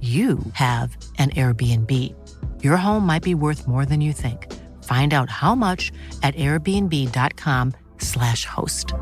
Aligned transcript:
you 0.00 0.38
have 0.52 0.96
an 1.18 1.30
Airbnb. 1.30 1.90
Your 2.62 2.76
home 2.76 3.04
might 3.04 3.24
be 3.24 3.34
worth 3.34 3.66
more 3.66 3.84
than 3.84 4.00
you 4.00 4.12
think. 4.12 4.46
Find 4.84 5.12
out 5.12 5.28
how 5.28 5.56
much 5.56 5.90
at 6.22 6.36
airbnb.com/slash 6.36 8.46
host. 8.46 8.94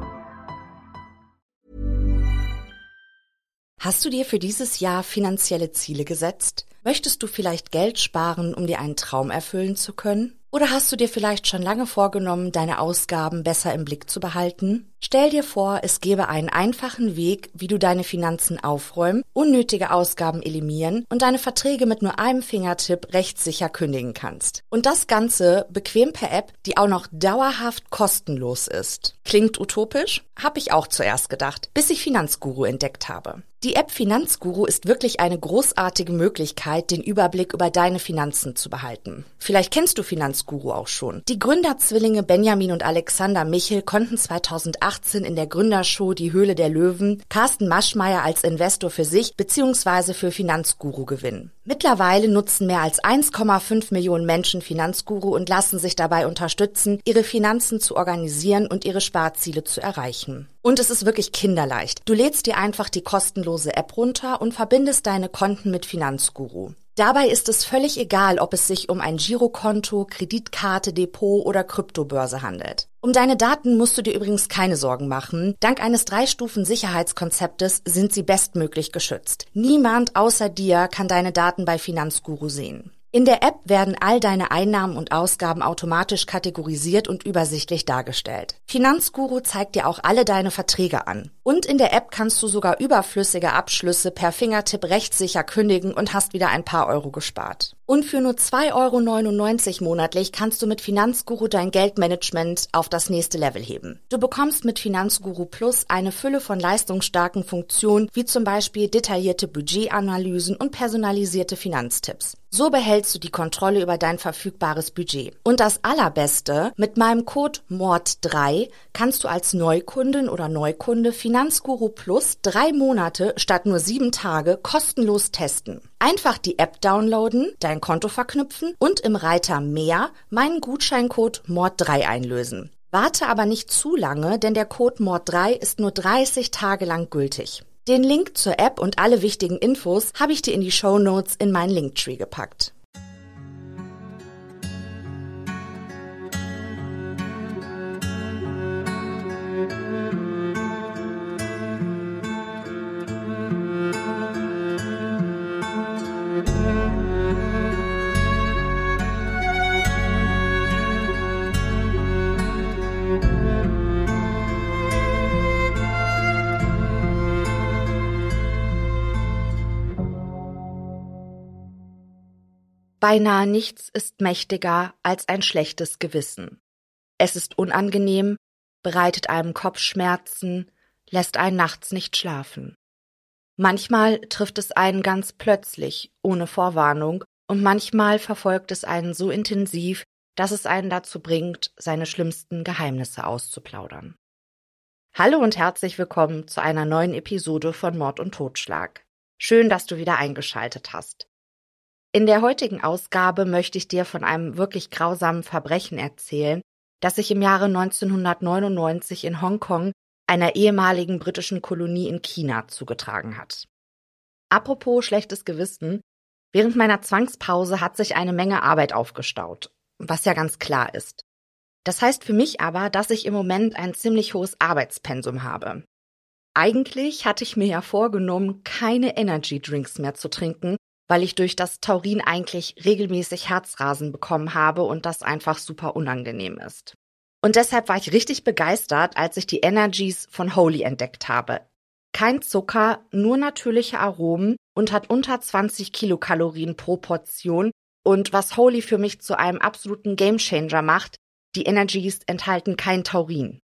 Hast 3.78 4.05
du 4.05 4.11
dir 4.11 4.25
für 4.25 4.38
dieses 4.38 4.80
Jahr 4.80 5.03
finanzielle 5.03 5.70
Ziele 5.70 6.05
gesetzt? 6.05 6.66
Möchtest 6.83 7.22
du 7.22 7.27
vielleicht 7.27 7.72
Geld 7.72 7.98
sparen, 7.98 8.55
um 8.55 8.66
dir 8.66 8.81
einen 8.81 8.97
Traum 8.97 9.31
erfüllen 9.31 9.77
zu 9.77 9.92
können? 9.92 10.35
Oder 10.52 10.70
hast 10.70 10.91
du 10.91 10.97
dir 10.97 11.08
vielleicht 11.08 11.48
schon 11.48 11.61
lange 11.61 11.86
vorgenommen, 11.86 12.52
deine 12.52 12.78
Ausgaben 12.78 13.42
besser 13.42 13.75
im 13.75 13.84
Blick 13.84 14.08
zu 14.08 14.20
behalten? 14.20 14.92
Stell 15.00 15.30
dir 15.30 15.42
vor, 15.42 15.80
es 15.83 16.00
gäbe 16.00 16.28
einen 16.28 16.48
einfachen 16.48 17.16
Weg, 17.16 17.50
wie 17.53 17.66
du 17.66 17.78
deine 17.78 18.05
Finanzen 18.05 18.62
aufräumen, 18.62 19.22
unnötige 19.33 19.91
Ausgaben 19.91 20.42
eliminieren 20.42 21.05
und 21.11 21.22
deine 21.22 21.38
Verträge 21.38 21.86
mit 21.86 22.00
nur 22.00 22.19
einem 22.19 22.42
Fingertipp 22.42 23.12
rechtssicher 23.12 23.69
kündigen 23.69 24.14
kannst. 24.14 24.62
Und 24.70 24.86
das 24.86 25.06
Ganze 25.06 25.66
bequem 25.70 26.12
per 26.12 26.33
App, 26.33 26.53
die 26.64 26.77
auch 26.77 26.88
noch 26.88 27.06
dauerhaft 27.10 27.91
kostenlos 27.91 28.69
ist. 28.69 29.16
Klingt 29.27 29.58
utopisch? 29.58 30.22
Hab 30.41 30.56
ich 30.56 30.70
auch 30.70 30.86
zuerst 30.86 31.28
gedacht, 31.28 31.70
bis 31.74 31.91
ich 31.91 32.00
Finanzguru 32.00 32.64
entdeckt 32.64 33.08
habe. 33.08 33.42
Die 33.64 33.74
App 33.74 33.91
Finanzguru 33.91 34.66
ist 34.66 34.86
wirklich 34.86 35.19
eine 35.19 35.36
großartige 35.36 36.12
Möglichkeit, 36.12 36.92
den 36.92 37.02
Überblick 37.02 37.52
über 37.52 37.69
deine 37.70 37.98
Finanzen 37.98 38.54
zu 38.54 38.70
behalten. 38.70 39.24
Vielleicht 39.38 39.72
kennst 39.72 39.98
du 39.98 40.04
Finanzguru 40.04 40.70
auch 40.70 40.86
schon. 40.86 41.22
Die 41.28 41.41
Gründerzwillinge 41.41 42.22
Benjamin 42.22 42.70
und 42.70 42.84
Alexander 42.84 43.44
Michel 43.44 43.82
konnten 43.82 44.16
2018 44.16 45.24
in 45.24 45.34
der 45.34 45.48
Gründershow 45.48 46.14
Die 46.14 46.30
Höhle 46.32 46.54
der 46.54 46.69
Löwen 46.69 47.20
Carsten 47.28 47.66
Maschmeyer 47.66 48.22
als 48.22 48.44
Investor 48.44 48.91
für 48.91 49.04
sich 49.04 49.36
bzw. 49.36 50.14
für 50.14 50.30
Finanzguru 50.30 51.04
gewinnen. 51.04 51.50
Mittlerweile 51.69 52.28
nutzen 52.28 52.69
mehr 52.69 52.81
als 52.81 53.03
1,5 53.03 53.92
Millionen 53.92 54.25
Menschen 54.25 54.62
Finanzguru 54.62 55.34
und 55.34 55.48
lassen 55.48 55.81
sich 55.81 55.97
dabei 55.97 56.28
unterstützen, 56.28 57.00
ihre 57.05 57.25
Finanzen 57.25 57.81
zu 57.81 57.97
organisieren 57.97 58.69
und 58.69 58.84
ihre 58.84 59.00
Sparziele 59.00 59.65
zu 59.65 59.82
erreichen. 59.82 60.49
Und 60.62 60.78
es 60.78 60.91
ist 60.91 61.06
wirklich 61.06 61.32
kinderleicht. 61.32 62.03
Du 62.05 62.15
lädst 62.15 62.47
dir 62.47 62.56
einfach 62.56 62.88
die 62.88 63.03
kostenlose 63.03 63.76
App 63.76 63.97
runter 63.97 64.41
und 64.41 64.55
verbindest 64.55 65.09
deine 65.09 65.28
Konten 65.28 65.72
mit 65.72 65.87
Finanzguru. 65.87 66.71
Dabei 66.96 67.28
ist 67.28 67.50
es 67.50 67.66
völlig 67.66 68.00
egal, 68.00 68.38
ob 68.38 68.54
es 68.54 68.66
sich 68.66 68.88
um 68.88 69.02
ein 69.02 69.18
Girokonto, 69.18 70.06
Kreditkarte, 70.08 70.94
Depot 70.94 71.44
oder 71.44 71.62
Kryptobörse 71.62 72.40
handelt. 72.40 72.88
Um 73.02 73.12
deine 73.12 73.36
Daten 73.36 73.76
musst 73.76 73.98
du 73.98 74.02
dir 74.02 74.14
übrigens 74.14 74.48
keine 74.48 74.78
Sorgen 74.78 75.06
machen. 75.06 75.56
Dank 75.60 75.82
eines 75.82 76.06
Drei-Stufen-Sicherheitskonzeptes 76.06 77.82
sind 77.84 78.14
sie 78.14 78.22
bestmöglich 78.22 78.92
geschützt. 78.92 79.44
Niemand 79.52 80.16
außer 80.16 80.48
dir 80.48 80.88
kann 80.88 81.06
deine 81.06 81.32
Daten 81.32 81.66
bei 81.66 81.76
Finanzguru 81.76 82.48
sehen. 82.48 82.95
In 83.16 83.25
der 83.25 83.43
App 83.43 83.60
werden 83.65 83.97
all 83.99 84.21
deine 84.21 84.50
Einnahmen 84.50 84.99
und 84.99 85.10
Ausgaben 85.10 85.62
automatisch 85.62 86.27
kategorisiert 86.27 87.09
und 87.09 87.25
übersichtlich 87.25 87.87
dargestellt. 87.87 88.56
Finanzguru 88.66 89.41
zeigt 89.41 89.75
dir 89.75 89.87
auch 89.87 90.00
alle 90.03 90.27
deine 90.27 90.50
Verträge 90.50 91.06
an. 91.06 91.31
Und 91.43 91.65
in 91.65 91.78
der 91.78 91.94
App 91.94 92.10
kannst 92.10 92.43
du 92.43 92.47
sogar 92.47 92.78
überflüssige 92.78 93.55
Abschlüsse 93.55 94.10
per 94.10 94.32
Fingertipp 94.32 94.84
rechtssicher 94.84 95.44
kündigen 95.44 95.94
und 95.94 96.12
hast 96.12 96.34
wieder 96.34 96.49
ein 96.49 96.62
paar 96.62 96.88
Euro 96.88 97.10
gespart. 97.10 97.75
Und 97.87 98.05
für 98.05 98.21
nur 98.21 98.32
2,99 98.32 99.81
Euro 99.81 99.84
monatlich 99.88 100.32
kannst 100.32 100.60
du 100.60 100.66
mit 100.66 100.81
Finanzguru 100.82 101.47
dein 101.47 101.71
Geldmanagement 101.71 102.69
auf 102.72 102.91
das 102.91 103.09
nächste 103.09 103.38
Level 103.38 103.62
heben. 103.62 104.00
Du 104.10 104.19
bekommst 104.19 104.65
mit 104.65 104.81
Finanzguru 104.81 105.47
Plus 105.47 105.87
eine 105.88 106.12
Fülle 106.12 106.41
von 106.41 106.60
leistungsstarken 106.60 107.44
Funktionen, 107.44 108.10
wie 108.12 108.25
zum 108.25 108.44
Beispiel 108.44 108.88
detaillierte 108.88 109.49
Budgetanalysen 109.49 110.56
und 110.56 110.72
personalisierte 110.72 111.56
Finanztipps. 111.56 112.37
So 112.56 112.71
behältst 112.71 113.15
du 113.15 113.19
die 113.19 113.31
Kontrolle 113.31 113.83
über 113.83 113.99
dein 113.99 114.19
verfügbares 114.19 114.91
Budget. 114.91 115.37
Und 115.43 115.61
das 115.61 115.84
Allerbeste, 115.84 116.72
mit 116.77 116.97
meinem 116.97 117.27
Code 117.27 117.61
MORD3 117.71 118.71
kannst 118.94 119.25
du 119.25 119.28
als 119.28 119.53
Neukundin 119.53 120.31
oder 120.31 120.49
Neukunde 120.49 121.12
Finanzguru 121.12 121.91
Plus 121.91 122.39
drei 122.41 122.72
Monate 122.72 123.34
statt 123.37 123.67
nur 123.67 123.78
sieben 123.78 124.11
Tage 124.11 124.59
kostenlos 124.62 125.33
testen. 125.33 125.83
Einfach 125.99 126.39
die 126.39 126.59
App 126.59 126.81
downloaden, 126.81 127.53
dein 127.61 127.83
Konto 127.83 128.09
verknüpfen 128.09 128.75
und 128.78 129.00
im 129.00 129.17
Reiter 129.17 129.61
Mehr 129.61 130.09
meinen 130.31 130.62
Gutscheincode 130.62 131.43
MORD3 131.47 132.09
einlösen. 132.09 132.71
Warte 132.91 133.27
aber 133.27 133.44
nicht 133.44 133.71
zu 133.71 133.97
lange, 133.97 134.38
denn 134.38 134.55
der 134.55 134.65
Code 134.65 135.03
MORD3 135.03 135.50
ist 135.50 135.78
nur 135.78 135.91
30 135.91 136.53
Tage 136.53 136.87
lang 136.87 137.11
gültig. 137.11 137.65
Den 137.88 138.02
Link 138.02 138.36
zur 138.36 138.58
App 138.58 138.80
und 138.80 138.98
alle 138.98 139.22
wichtigen 139.22 139.58
Infos 139.58 140.10
habe 140.19 140.32
ich 140.32 140.42
dir 140.42 140.54
in 140.54 140.60
die 140.60 140.72
Show 140.72 140.98
Notes 140.98 141.36
in 141.36 141.52
meinen 141.52 141.70
Linktree 141.70 142.16
gepackt. 142.16 142.72
Beinahe 173.09 173.47
nichts 173.47 173.89
ist 173.89 174.21
mächtiger 174.21 174.93
als 175.05 175.28
ein 175.28 175.41
schlechtes 175.41 176.00
Gewissen. 176.00 176.61
Es 177.19 177.37
ist 177.37 177.56
unangenehm, 177.56 178.37
bereitet 178.83 179.31
einem 179.31 179.55
Kopfschmerzen, 179.55 180.72
lässt 181.09 181.37
einen 181.37 181.55
nachts 181.55 181.93
nicht 181.93 182.17
schlafen. 182.17 182.75
Manchmal 183.56 184.19
trifft 184.22 184.59
es 184.59 184.72
einen 184.72 185.05
ganz 185.05 185.33
plötzlich, 185.33 186.11
ohne 186.21 186.49
Vorwarnung, 186.49 187.23
und 187.47 187.62
manchmal 187.62 188.19
verfolgt 188.19 188.73
es 188.73 188.82
einen 188.82 189.14
so 189.14 189.31
intensiv, 189.31 190.02
dass 190.35 190.50
es 190.50 190.67
einen 190.67 190.91
dazu 190.91 191.20
bringt, 191.20 191.73
seine 191.76 192.06
schlimmsten 192.06 192.64
Geheimnisse 192.64 193.25
auszuplaudern. 193.25 194.17
Hallo 195.14 195.38
und 195.38 195.56
herzlich 195.56 195.97
willkommen 195.97 196.49
zu 196.49 196.61
einer 196.61 196.85
neuen 196.85 197.14
Episode 197.14 197.73
von 197.73 197.97
Mord 197.97 198.19
und 198.19 198.35
Totschlag. 198.35 199.05
Schön, 199.38 199.69
dass 199.69 199.87
du 199.87 199.97
wieder 199.97 200.19
eingeschaltet 200.19 200.93
hast. 200.93 201.29
In 202.16 202.24
der 202.24 202.40
heutigen 202.40 202.82
Ausgabe 202.82 203.44
möchte 203.44 203.76
ich 203.76 203.88
dir 203.88 204.06
von 204.06 204.24
einem 204.24 204.56
wirklich 204.56 204.88
grausamen 204.88 205.42
Verbrechen 205.42 205.98
erzählen, 205.98 206.62
das 207.02 207.16
sich 207.16 207.30
im 207.30 207.42
Jahre 207.42 207.66
1999 207.66 209.24
in 209.24 209.42
Hongkong, 209.42 209.92
einer 210.26 210.56
ehemaligen 210.56 211.18
britischen 211.18 211.60
Kolonie 211.60 212.08
in 212.08 212.22
China, 212.22 212.68
zugetragen 212.68 213.36
hat. 213.36 213.66
Apropos 214.48 215.04
schlechtes 215.04 215.44
Gewissen, 215.44 216.00
während 216.54 216.74
meiner 216.74 217.02
Zwangspause 217.02 217.82
hat 217.82 217.98
sich 217.98 218.16
eine 218.16 218.32
Menge 218.32 218.62
Arbeit 218.62 218.94
aufgestaut, 218.94 219.70
was 219.98 220.24
ja 220.24 220.32
ganz 220.32 220.58
klar 220.58 220.94
ist. 220.94 221.20
Das 221.84 222.00
heißt 222.00 222.24
für 222.24 222.32
mich 222.32 222.62
aber, 222.62 222.88
dass 222.88 223.10
ich 223.10 223.26
im 223.26 223.34
Moment 223.34 223.76
ein 223.76 223.92
ziemlich 223.92 224.32
hohes 224.32 224.58
Arbeitspensum 224.58 225.42
habe. 225.42 225.84
Eigentlich 226.54 227.26
hatte 227.26 227.44
ich 227.44 227.58
mir 227.58 227.66
ja 227.66 227.82
vorgenommen, 227.82 228.62
keine 228.64 229.18
Energy 229.18 229.60
Drinks 229.60 229.98
mehr 229.98 230.14
zu 230.14 230.30
trinken, 230.30 230.78
weil 231.08 231.23
ich 231.23 231.35
durch 231.35 231.56
das 231.56 231.81
Taurin 231.81 232.20
eigentlich 232.20 232.76
regelmäßig 232.85 233.49
Herzrasen 233.49 234.12
bekommen 234.12 234.55
habe 234.55 234.82
und 234.82 235.06
das 235.06 235.23
einfach 235.23 235.58
super 235.58 235.97
unangenehm 235.97 236.58
ist. 236.58 236.94
Und 237.43 237.56
deshalb 237.56 237.88
war 237.88 237.97
ich 237.97 238.12
richtig 238.12 238.44
begeistert, 238.44 239.17
als 239.17 239.37
ich 239.37 239.47
die 239.47 239.61
Energies 239.61 240.26
von 240.31 240.56
Holy 240.56 240.82
entdeckt 240.82 241.29
habe. 241.29 241.61
Kein 242.12 242.43
Zucker, 242.43 243.05
nur 243.12 243.37
natürliche 243.37 244.00
Aromen 244.00 244.56
und 244.75 244.91
hat 244.91 245.11
unter 245.11 245.41
20 245.41 245.93
Kilokalorien 245.93 246.76
pro 246.76 246.97
Portion. 246.97 247.70
Und 248.05 248.32
was 248.32 248.56
Holy 248.56 248.82
für 248.82 248.99
mich 248.99 249.20
zu 249.20 249.38
einem 249.38 249.59
absoluten 249.59 250.17
Gamechanger 250.17 250.82
macht, 250.82 251.17
die 251.55 251.64
Energies 251.64 252.20
enthalten 252.26 252.76
kein 252.76 253.05
Taurin. 253.05 253.61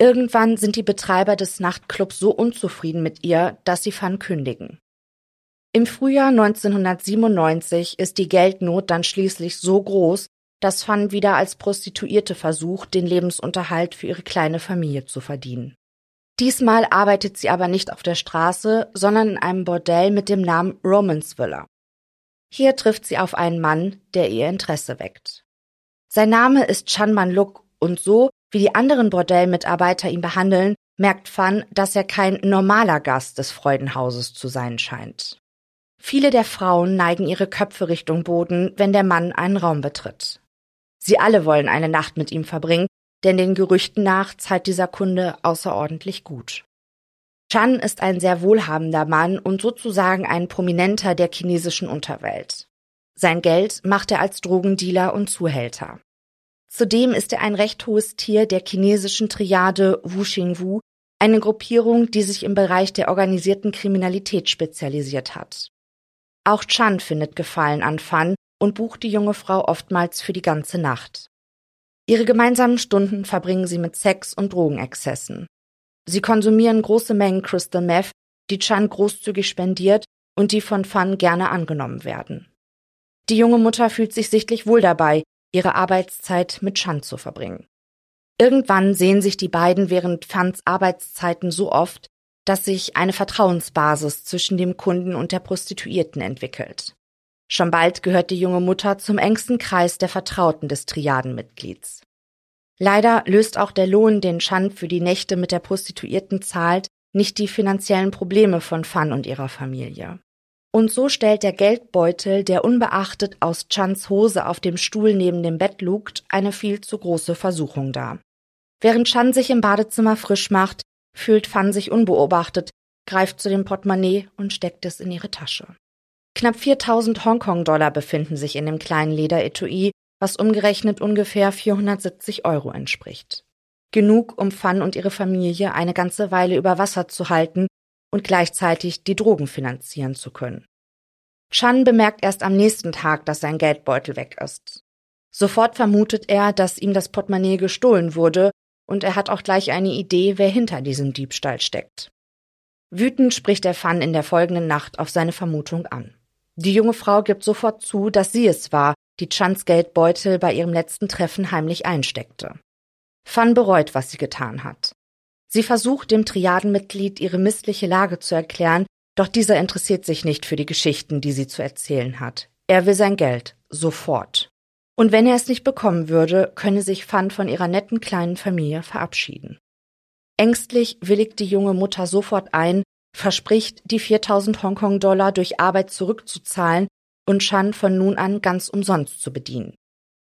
Irgendwann 0.00 0.56
sind 0.56 0.76
die 0.76 0.84
Betreiber 0.84 1.34
des 1.34 1.58
Nachtclubs 1.58 2.20
so 2.20 2.30
unzufrieden 2.30 3.02
mit 3.02 3.24
ihr, 3.24 3.58
dass 3.64 3.82
sie 3.82 3.90
Fan 3.90 4.20
kündigen. 4.20 4.78
Im 5.72 5.84
Frühjahr 5.84 6.28
1997 6.28 7.98
ist 7.98 8.18
die 8.18 8.28
Geldnot 8.28 8.90
dann 8.90 9.02
schließlich 9.02 9.58
so 9.58 9.82
groß, 9.82 10.28
dass 10.60 10.84
Fan 10.84 11.10
wieder 11.10 11.34
als 11.34 11.56
Prostituierte 11.56 12.36
versucht, 12.36 12.94
den 12.94 13.06
Lebensunterhalt 13.06 13.96
für 13.96 14.06
ihre 14.06 14.22
kleine 14.22 14.60
Familie 14.60 15.04
zu 15.06 15.20
verdienen. 15.20 15.74
Diesmal 16.40 16.86
arbeitet 16.90 17.36
sie 17.36 17.50
aber 17.50 17.66
nicht 17.66 17.92
auf 17.92 18.02
der 18.02 18.14
Straße, 18.14 18.90
sondern 18.94 19.30
in 19.30 19.38
einem 19.38 19.64
Bordell 19.64 20.10
mit 20.10 20.28
dem 20.28 20.40
Namen 20.40 20.78
Romansvilla. 20.84 21.66
Hier 22.52 22.76
trifft 22.76 23.06
sie 23.06 23.18
auf 23.18 23.34
einen 23.34 23.60
Mann, 23.60 24.00
der 24.14 24.30
ihr 24.30 24.48
Interesse 24.48 25.00
weckt. 25.00 25.44
Sein 26.08 26.30
Name 26.30 26.64
ist 26.64 26.88
Chanman 26.88 27.30
Luk 27.30 27.64
und 27.80 28.00
so, 28.00 28.30
wie 28.50 28.60
die 28.60 28.74
anderen 28.74 29.10
Bordellmitarbeiter 29.10 30.08
ihn 30.08 30.20
behandeln, 30.20 30.74
merkt 30.96 31.28
Fan, 31.28 31.64
dass 31.70 31.94
er 31.94 32.04
kein 32.04 32.40
normaler 32.42 33.00
Gast 33.00 33.38
des 33.38 33.50
Freudenhauses 33.50 34.32
zu 34.32 34.48
sein 34.48 34.78
scheint. 34.78 35.38
Viele 36.00 36.30
der 36.30 36.44
Frauen 36.44 36.96
neigen 36.96 37.26
ihre 37.26 37.46
Köpfe 37.46 37.88
Richtung 37.88 38.22
Boden, 38.22 38.72
wenn 38.76 38.92
der 38.92 39.04
Mann 39.04 39.32
einen 39.32 39.56
Raum 39.56 39.80
betritt. 39.80 40.40
Sie 40.98 41.18
alle 41.18 41.44
wollen 41.44 41.68
eine 41.68 41.88
Nacht 41.88 42.16
mit 42.16 42.32
ihm 42.32 42.44
verbringen, 42.44 42.86
denn 43.24 43.36
den 43.36 43.54
Gerüchten 43.54 44.02
nach 44.02 44.34
zahlt 44.34 44.66
dieser 44.66 44.86
Kunde 44.86 45.36
außerordentlich 45.42 46.24
gut. 46.24 46.64
Chan 47.50 47.76
ist 47.76 48.02
ein 48.02 48.20
sehr 48.20 48.42
wohlhabender 48.42 49.06
Mann 49.06 49.38
und 49.38 49.62
sozusagen 49.62 50.26
ein 50.26 50.48
Prominenter 50.48 51.14
der 51.14 51.30
chinesischen 51.32 51.88
Unterwelt. 51.88 52.68
Sein 53.14 53.42
Geld 53.42 53.80
macht 53.84 54.10
er 54.10 54.20
als 54.20 54.40
Drogendealer 54.42 55.14
und 55.14 55.28
Zuhälter. 55.30 56.00
Zudem 56.68 57.12
ist 57.12 57.32
er 57.32 57.40
ein 57.40 57.54
recht 57.54 57.86
hohes 57.86 58.16
Tier 58.16 58.46
der 58.46 58.62
chinesischen 58.64 59.28
Triade 59.28 60.00
Wu 60.04 60.22
Xingwu, 60.22 60.80
eine 61.18 61.40
Gruppierung, 61.40 62.10
die 62.10 62.22
sich 62.22 62.44
im 62.44 62.54
Bereich 62.54 62.92
der 62.92 63.08
organisierten 63.08 63.72
Kriminalität 63.72 64.50
spezialisiert 64.50 65.34
hat. 65.34 65.68
Auch 66.44 66.64
Chan 66.64 67.00
findet 67.00 67.34
Gefallen 67.34 67.82
an 67.82 67.98
Fan 67.98 68.34
und 68.60 68.74
bucht 68.74 69.02
die 69.02 69.10
junge 69.10 69.34
Frau 69.34 69.64
oftmals 69.64 70.20
für 70.20 70.32
die 70.32 70.42
ganze 70.42 70.78
Nacht. 70.78 71.30
Ihre 72.08 72.24
gemeinsamen 72.24 72.78
Stunden 72.78 73.26
verbringen 73.26 73.66
sie 73.66 73.78
mit 73.78 73.94
Sex 73.94 74.32
und 74.32 74.54
Drogenexzessen. 74.54 75.46
Sie 76.08 76.22
konsumieren 76.22 76.80
große 76.80 77.12
Mengen 77.12 77.42
Crystal 77.42 77.82
Meth, 77.82 78.12
die 78.50 78.58
Chan 78.58 78.88
großzügig 78.88 79.46
spendiert 79.46 80.06
und 80.34 80.52
die 80.52 80.62
von 80.62 80.86
Fan 80.86 81.18
gerne 81.18 81.50
angenommen 81.50 82.04
werden. 82.04 82.50
Die 83.28 83.36
junge 83.36 83.58
Mutter 83.58 83.90
fühlt 83.90 84.14
sich 84.14 84.30
sichtlich 84.30 84.66
wohl 84.66 84.80
dabei, 84.80 85.22
ihre 85.52 85.74
Arbeitszeit 85.74 86.60
mit 86.62 86.76
Chan 86.76 87.02
zu 87.02 87.18
verbringen. 87.18 87.66
Irgendwann 88.40 88.94
sehen 88.94 89.20
sich 89.20 89.36
die 89.36 89.48
beiden 89.48 89.90
während 89.90 90.24
Fans 90.24 90.62
Arbeitszeiten 90.64 91.50
so 91.50 91.70
oft, 91.70 92.06
dass 92.46 92.64
sich 92.64 92.96
eine 92.96 93.12
Vertrauensbasis 93.12 94.24
zwischen 94.24 94.56
dem 94.56 94.78
Kunden 94.78 95.14
und 95.14 95.32
der 95.32 95.40
Prostituierten 95.40 96.22
entwickelt. 96.22 96.94
Schon 97.50 97.70
bald 97.70 98.02
gehört 98.02 98.30
die 98.30 98.38
junge 98.38 98.60
Mutter 98.60 98.98
zum 98.98 99.18
engsten 99.18 99.58
Kreis 99.58 99.98
der 99.98 100.08
Vertrauten 100.08 100.68
des 100.68 100.84
Triadenmitglieds. 100.86 102.02
Leider 102.78 103.24
löst 103.26 103.58
auch 103.58 103.72
der 103.72 103.86
Lohn, 103.86 104.20
den 104.20 104.38
Chan 104.38 104.70
für 104.70 104.86
die 104.86 105.00
Nächte 105.00 105.36
mit 105.36 105.50
der 105.50 105.58
Prostituierten 105.58 106.42
zahlt, 106.42 106.86
nicht 107.12 107.38
die 107.38 107.48
finanziellen 107.48 108.10
Probleme 108.10 108.60
von 108.60 108.84
Fan 108.84 109.12
und 109.12 109.26
ihrer 109.26 109.48
Familie. 109.48 110.20
Und 110.70 110.92
so 110.92 111.08
stellt 111.08 111.42
der 111.42 111.54
Geldbeutel, 111.54 112.44
der 112.44 112.64
unbeachtet 112.64 113.36
aus 113.40 113.68
Chans 113.68 114.10
Hose 114.10 114.46
auf 114.46 114.60
dem 114.60 114.76
Stuhl 114.76 115.14
neben 115.14 115.42
dem 115.42 115.58
Bett 115.58 115.80
lugt, 115.80 116.24
eine 116.28 116.52
viel 116.52 116.80
zu 116.82 116.98
große 116.98 117.34
Versuchung 117.34 117.92
dar. 117.92 118.20
Während 118.80 119.08
Chan 119.08 119.32
sich 119.32 119.50
im 119.50 119.60
Badezimmer 119.60 120.16
frisch 120.16 120.50
macht, 120.50 120.82
fühlt 121.16 121.46
Fan 121.46 121.72
sich 121.72 121.90
unbeobachtet, 121.90 122.70
greift 123.08 123.40
zu 123.40 123.48
dem 123.48 123.64
Portemonnaie 123.64 124.28
und 124.36 124.52
steckt 124.52 124.84
es 124.84 125.00
in 125.00 125.10
ihre 125.10 125.30
Tasche. 125.30 125.74
Knapp 126.38 126.54
4000 126.54 127.24
Hongkong-Dollar 127.24 127.90
befinden 127.90 128.36
sich 128.36 128.54
in 128.54 128.66
dem 128.66 128.78
kleinen 128.78 129.10
Lederetui, 129.10 129.90
was 130.20 130.36
umgerechnet 130.36 131.00
ungefähr 131.00 131.50
470 131.50 132.44
Euro 132.44 132.70
entspricht. 132.70 133.42
Genug, 133.90 134.40
um 134.40 134.52
Fan 134.52 134.80
und 134.80 134.94
ihre 134.94 135.10
Familie 135.10 135.74
eine 135.74 135.94
ganze 135.94 136.30
Weile 136.30 136.56
über 136.56 136.78
Wasser 136.78 137.08
zu 137.08 137.28
halten 137.28 137.66
und 138.12 138.22
gleichzeitig 138.22 139.02
die 139.02 139.16
Drogen 139.16 139.48
finanzieren 139.48 140.14
zu 140.14 140.30
können. 140.30 140.64
Chan 141.50 141.82
bemerkt 141.82 142.22
erst 142.22 142.44
am 142.44 142.56
nächsten 142.56 142.92
Tag, 142.92 143.26
dass 143.26 143.40
sein 143.40 143.58
Geldbeutel 143.58 144.14
weg 144.14 144.36
ist. 144.40 144.84
Sofort 145.34 145.74
vermutet 145.74 146.28
er, 146.28 146.52
dass 146.52 146.78
ihm 146.78 146.94
das 146.94 147.08
Portemonnaie 147.08 147.56
gestohlen 147.56 148.14
wurde, 148.14 148.52
und 148.86 149.02
er 149.02 149.16
hat 149.16 149.28
auch 149.28 149.42
gleich 149.42 149.72
eine 149.72 149.90
Idee, 149.90 150.38
wer 150.38 150.48
hinter 150.48 150.82
diesem 150.82 151.12
Diebstahl 151.12 151.60
steckt. 151.60 152.12
Wütend 152.90 153.34
spricht 153.34 153.64
er 153.64 153.74
Fan 153.74 154.00
in 154.00 154.12
der 154.12 154.22
folgenden 154.22 154.68
Nacht 154.68 155.00
auf 155.00 155.10
seine 155.10 155.32
Vermutung 155.32 155.86
an. 155.86 156.14
Die 156.60 156.74
junge 156.74 156.92
Frau 156.92 157.22
gibt 157.22 157.44
sofort 157.44 157.82
zu, 157.82 158.10
dass 158.10 158.32
sie 158.32 158.48
es 158.48 158.72
war, 158.72 158.94
die 159.20 159.28
Chans 159.28 159.64
Geldbeutel 159.64 160.40
bei 160.40 160.52
ihrem 160.52 160.72
letzten 160.72 161.08
Treffen 161.08 161.52
heimlich 161.52 161.86
einsteckte. 161.86 162.58
Fan 163.24 163.54
bereut, 163.54 163.94
was 163.94 164.10
sie 164.10 164.18
getan 164.18 164.64
hat. 164.64 164.90
Sie 165.46 165.62
versucht 165.62 166.10
dem 166.10 166.24
Triadenmitglied 166.24 167.20
ihre 167.20 167.38
missliche 167.38 167.86
Lage 167.86 168.18
zu 168.18 168.34
erklären, 168.34 168.86
doch 169.14 169.28
dieser 169.28 169.56
interessiert 169.56 170.04
sich 170.04 170.24
nicht 170.24 170.46
für 170.46 170.56
die 170.56 170.66
Geschichten, 170.66 171.20
die 171.20 171.30
sie 171.30 171.46
zu 171.46 171.62
erzählen 171.62 172.18
hat. 172.18 172.48
Er 172.66 172.86
will 172.86 172.94
sein 172.94 173.16
Geld, 173.16 173.54
sofort. 173.68 174.48
Und 174.96 175.12
wenn 175.12 175.28
er 175.28 175.36
es 175.36 175.46
nicht 175.46 175.62
bekommen 175.62 176.08
würde, 176.08 176.50
könne 176.56 176.82
sich 176.82 177.06
Fan 177.06 177.30
von 177.30 177.48
ihrer 177.48 177.68
netten 177.68 178.00
kleinen 178.00 178.36
Familie 178.36 178.82
verabschieden. 178.82 179.60
Ängstlich 180.36 180.98
willigt 181.00 181.38
die 181.38 181.46
junge 181.46 181.72
Mutter 181.72 182.08
sofort 182.08 182.52
ein, 182.52 182.82
verspricht, 183.14 183.82
die 183.84 183.98
4000 183.98 184.62
Hongkong-Dollar 184.62 185.32
durch 185.32 185.60
Arbeit 185.60 185.90
zurückzuzahlen 185.90 186.88
und 187.26 187.40
Chan 187.40 187.74
von 187.74 187.98
nun 187.98 188.16
an 188.16 188.40
ganz 188.40 188.68
umsonst 188.68 189.20
zu 189.20 189.32
bedienen. 189.32 189.74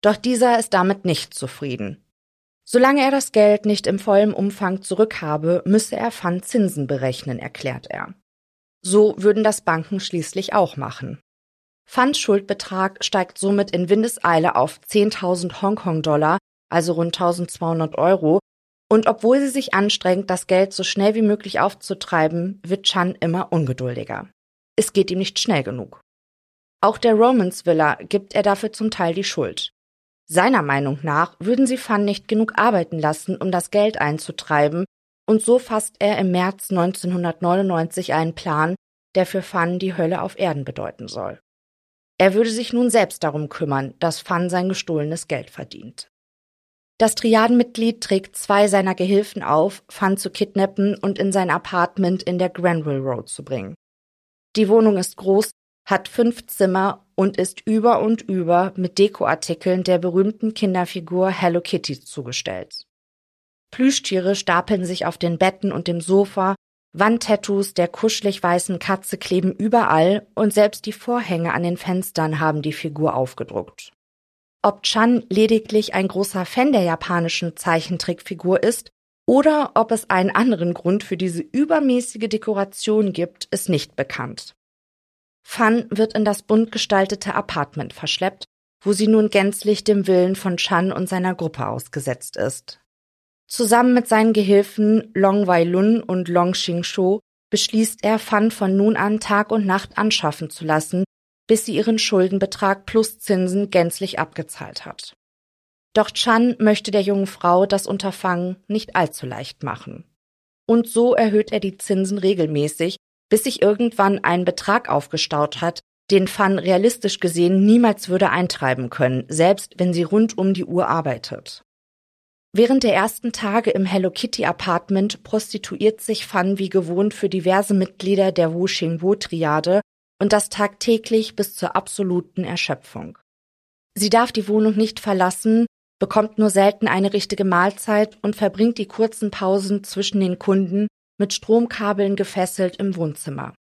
Doch 0.01 0.15
dieser 0.15 0.59
ist 0.59 0.73
damit 0.73 1.05
nicht 1.05 1.33
zufrieden. 1.33 2.03
Solange 2.65 3.01
er 3.01 3.11
das 3.11 3.31
Geld 3.31 3.65
nicht 3.65 3.87
im 3.87 3.99
vollen 3.99 4.33
Umfang 4.33 4.81
zurückhabe, 4.81 5.63
müsse 5.65 5.95
er 5.95 6.11
Fan 6.11 6.43
Zinsen 6.43 6.87
berechnen, 6.87 7.39
erklärt 7.39 7.87
er. 7.89 8.13
So 8.81 9.15
würden 9.17 9.43
das 9.43 9.61
Banken 9.61 9.99
schließlich 9.99 10.53
auch 10.53 10.77
machen. 10.77 11.19
Fans 11.89 12.19
Schuldbetrag 12.19 13.03
steigt 13.03 13.39
somit 13.39 13.71
in 13.71 13.89
Windeseile 13.89 14.55
auf 14.55 14.79
10.000 14.87 15.61
Hongkong-Dollar, 15.61 16.37
also 16.69 16.93
rund 16.93 17.19
1200 17.19 17.97
Euro, 17.97 18.39
und 18.89 19.07
obwohl 19.07 19.39
sie 19.39 19.49
sich 19.49 19.73
anstrengt, 19.73 20.29
das 20.29 20.47
Geld 20.47 20.73
so 20.73 20.83
schnell 20.83 21.15
wie 21.15 21.21
möglich 21.21 21.59
aufzutreiben, 21.59 22.59
wird 22.65 22.83
Chan 22.83 23.15
immer 23.19 23.51
ungeduldiger. 23.51 24.27
Es 24.75 24.93
geht 24.93 25.11
ihm 25.11 25.19
nicht 25.19 25.39
schnell 25.39 25.63
genug. 25.63 26.01
Auch 26.81 26.97
der 26.97 27.13
Romans 27.13 27.65
Villa 27.65 27.95
gibt 27.95 28.33
er 28.33 28.41
dafür 28.41 28.71
zum 28.71 28.89
Teil 28.89 29.13
die 29.13 29.23
Schuld. 29.23 29.73
Seiner 30.25 30.61
Meinung 30.61 30.99
nach 31.03 31.35
würden 31.39 31.67
sie 31.67 31.77
Fan 31.77 32.05
nicht 32.05 32.27
genug 32.27 32.53
arbeiten 32.55 32.99
lassen, 32.99 33.35
um 33.35 33.51
das 33.51 33.71
Geld 33.71 33.99
einzutreiben, 33.99 34.85
und 35.27 35.43
so 35.43 35.59
fasst 35.59 35.95
er 35.99 36.17
im 36.17 36.31
März 36.31 36.71
1999 36.71 38.13
einen 38.13 38.33
Plan, 38.33 38.75
der 39.15 39.25
für 39.25 39.41
Fan 39.41 39.79
die 39.79 39.97
Hölle 39.97 40.21
auf 40.21 40.39
Erden 40.39 40.65
bedeuten 40.65 41.07
soll. 41.07 41.39
Er 42.17 42.33
würde 42.33 42.49
sich 42.49 42.73
nun 42.73 42.89
selbst 42.89 43.23
darum 43.23 43.49
kümmern, 43.49 43.93
dass 43.99 44.19
Fan 44.19 44.49
sein 44.49 44.69
gestohlenes 44.69 45.27
Geld 45.27 45.49
verdient. 45.49 46.08
Das 46.99 47.15
Triadenmitglied 47.15 48.01
trägt 48.01 48.35
zwei 48.35 48.67
seiner 48.67 48.93
Gehilfen 48.93 49.41
auf, 49.41 49.83
Fan 49.87 50.17
zu 50.17 50.29
kidnappen 50.29 50.95
und 50.95 51.17
in 51.17 51.31
sein 51.31 51.49
Apartment 51.49 52.23
in 52.23 52.37
der 52.37 52.49
Granville 52.49 52.99
Road 52.99 53.29
zu 53.29 53.43
bringen. 53.43 53.73
Die 54.57 54.67
Wohnung 54.67 54.97
ist 54.97 55.15
groß, 55.15 55.51
hat 55.87 56.09
fünf 56.09 56.45
Zimmer 56.47 57.05
und 57.15 57.37
ist 57.37 57.61
über 57.65 58.01
und 58.01 58.21
über 58.21 58.73
mit 58.75 58.97
Dekoartikeln 58.97 59.83
der 59.83 59.97
berühmten 59.97 60.53
Kinderfigur 60.53 61.29
Hello 61.29 61.61
Kitty 61.61 62.01
zugestellt. 62.01 62.83
Plüschtiere 63.71 64.35
stapeln 64.35 64.83
sich 64.83 65.05
auf 65.05 65.17
den 65.17 65.37
Betten 65.37 65.71
und 65.71 65.87
dem 65.87 66.01
Sofa, 66.01 66.55
Wandtattoos 66.91 67.75
der 67.75 67.87
kuschelig 67.87 68.43
weißen 68.43 68.77
Katze 68.77 69.17
kleben 69.17 69.53
überall 69.53 70.27
und 70.35 70.53
selbst 70.53 70.85
die 70.85 70.91
Vorhänge 70.91 71.53
an 71.53 71.63
den 71.63 71.77
Fenstern 71.77 72.41
haben 72.41 72.61
die 72.61 72.73
Figur 72.73 73.15
aufgedruckt. 73.15 73.93
Ob 74.61 74.83
Chan 74.83 75.23
lediglich 75.29 75.93
ein 75.93 76.07
großer 76.07 76.45
Fan 76.45 76.73
der 76.73 76.81
japanischen 76.81 77.55
Zeichentrickfigur 77.55 78.61
ist 78.61 78.91
oder 79.25 79.71
ob 79.75 79.91
es 79.91 80.09
einen 80.09 80.31
anderen 80.31 80.73
Grund 80.73 81.03
für 81.03 81.15
diese 81.15 81.41
übermäßige 81.41 82.27
Dekoration 82.27 83.13
gibt, 83.13 83.45
ist 83.51 83.69
nicht 83.69 83.95
bekannt. 83.95 84.55
Fan 85.47 85.87
wird 85.89 86.13
in 86.13 86.25
das 86.25 86.41
bunt 86.41 86.71
gestaltete 86.71 87.35
Apartment 87.35 87.93
verschleppt, 87.93 88.45
wo 88.83 88.91
sie 88.91 89.07
nun 89.07 89.29
gänzlich 89.29 89.83
dem 89.83 90.07
Willen 90.07 90.35
von 90.35 90.57
Chan 90.57 90.91
und 90.91 91.07
seiner 91.07 91.35
Gruppe 91.35 91.67
ausgesetzt 91.67 92.35
ist. 92.35 92.81
Zusammen 93.47 93.93
mit 93.93 94.07
seinen 94.07 94.33
Gehilfen 94.33 95.09
Long 95.13 95.47
Wai 95.47 95.63
Lun 95.63 96.03
und 96.03 96.27
Long 96.27 96.51
Xing 96.51 96.83
Shou 96.83 97.19
beschließt 97.49 98.03
er, 98.03 98.19
Fan 98.19 98.51
von 98.51 98.75
nun 98.75 98.95
an 98.95 99.19
Tag 99.19 99.51
und 99.51 99.65
Nacht 99.65 99.97
anschaffen 99.97 100.49
zu 100.49 100.65
lassen, 100.65 101.03
bis 101.49 101.65
sie 101.65 101.75
ihren 101.75 101.97
Schuldenbetrag 101.97 102.85
plus 102.85 103.17
Zinsen 103.17 103.71
gänzlich 103.71 104.19
abgezahlt 104.19 104.85
hat. 104.85 105.13
Doch 105.95 106.11
Chan 106.11 106.55
möchte 106.59 106.91
der 106.91 107.01
jungen 107.01 107.25
Frau 107.25 107.65
das 107.65 107.87
Unterfangen 107.87 108.57
nicht 108.67 108.95
allzu 108.95 109.25
leicht 109.25 109.63
machen. 109.63 110.05
Und 110.67 110.87
so 110.87 111.15
erhöht 111.15 111.51
er 111.51 111.59
die 111.59 111.79
Zinsen 111.79 112.19
regelmäßig, 112.19 112.97
bis 113.29 113.45
sich 113.45 113.63
irgendwann 113.63 114.23
ein 114.23 114.45
Betrag 114.45 114.89
aufgestaut 114.89 115.59
hat, 115.59 115.79
den 116.11 116.27
Fan 116.27 116.59
realistisch 116.59 117.19
gesehen 117.19 117.65
niemals 117.65 118.09
würde 118.09 118.29
eintreiben 118.29 118.91
können, 118.91 119.25
selbst 119.27 119.73
wenn 119.77 119.91
sie 119.91 120.03
rund 120.03 120.37
um 120.37 120.53
die 120.53 120.65
Uhr 120.65 120.87
arbeitet. 120.87 121.63
Während 122.53 122.83
der 122.83 122.93
ersten 122.93 123.31
Tage 123.31 123.71
im 123.71 123.85
Hello 123.85 124.11
Kitty 124.11 124.45
Apartment 124.45 125.23
prostituiert 125.23 126.01
sich 126.01 126.27
Fan 126.27 126.59
wie 126.59 126.69
gewohnt 126.69 127.15
für 127.15 127.29
diverse 127.29 127.73
Mitglieder 127.73 128.31
der 128.31 128.53
Wu 128.53 128.65
Xingwo 128.65 129.15
Triade 129.15 129.81
und 130.19 130.33
das 130.33 130.49
tagtäglich 130.49 131.35
bis 131.35 131.55
zur 131.55 131.75
absoluten 131.75 132.43
Erschöpfung. 132.43 133.17
Sie 133.97 134.09
darf 134.09 134.31
die 134.31 134.47
Wohnung 134.47 134.75
nicht 134.75 134.99
verlassen, 134.99 135.65
bekommt 135.99 136.37
nur 136.37 136.49
selten 136.49 136.87
eine 136.87 137.13
richtige 137.13 137.43
Mahlzeit 137.43 138.17
und 138.21 138.35
verbringt 138.35 138.77
die 138.77 138.87
kurzen 138.87 139.31
Pausen 139.31 139.83
zwischen 139.83 140.19
den 140.19 140.39
Kunden 140.39 140.87
mit 141.19 141.33
Stromkabeln 141.33 142.15
gefesselt 142.15 142.77
im 142.77 142.95
Wohnzimmer. 142.95 143.53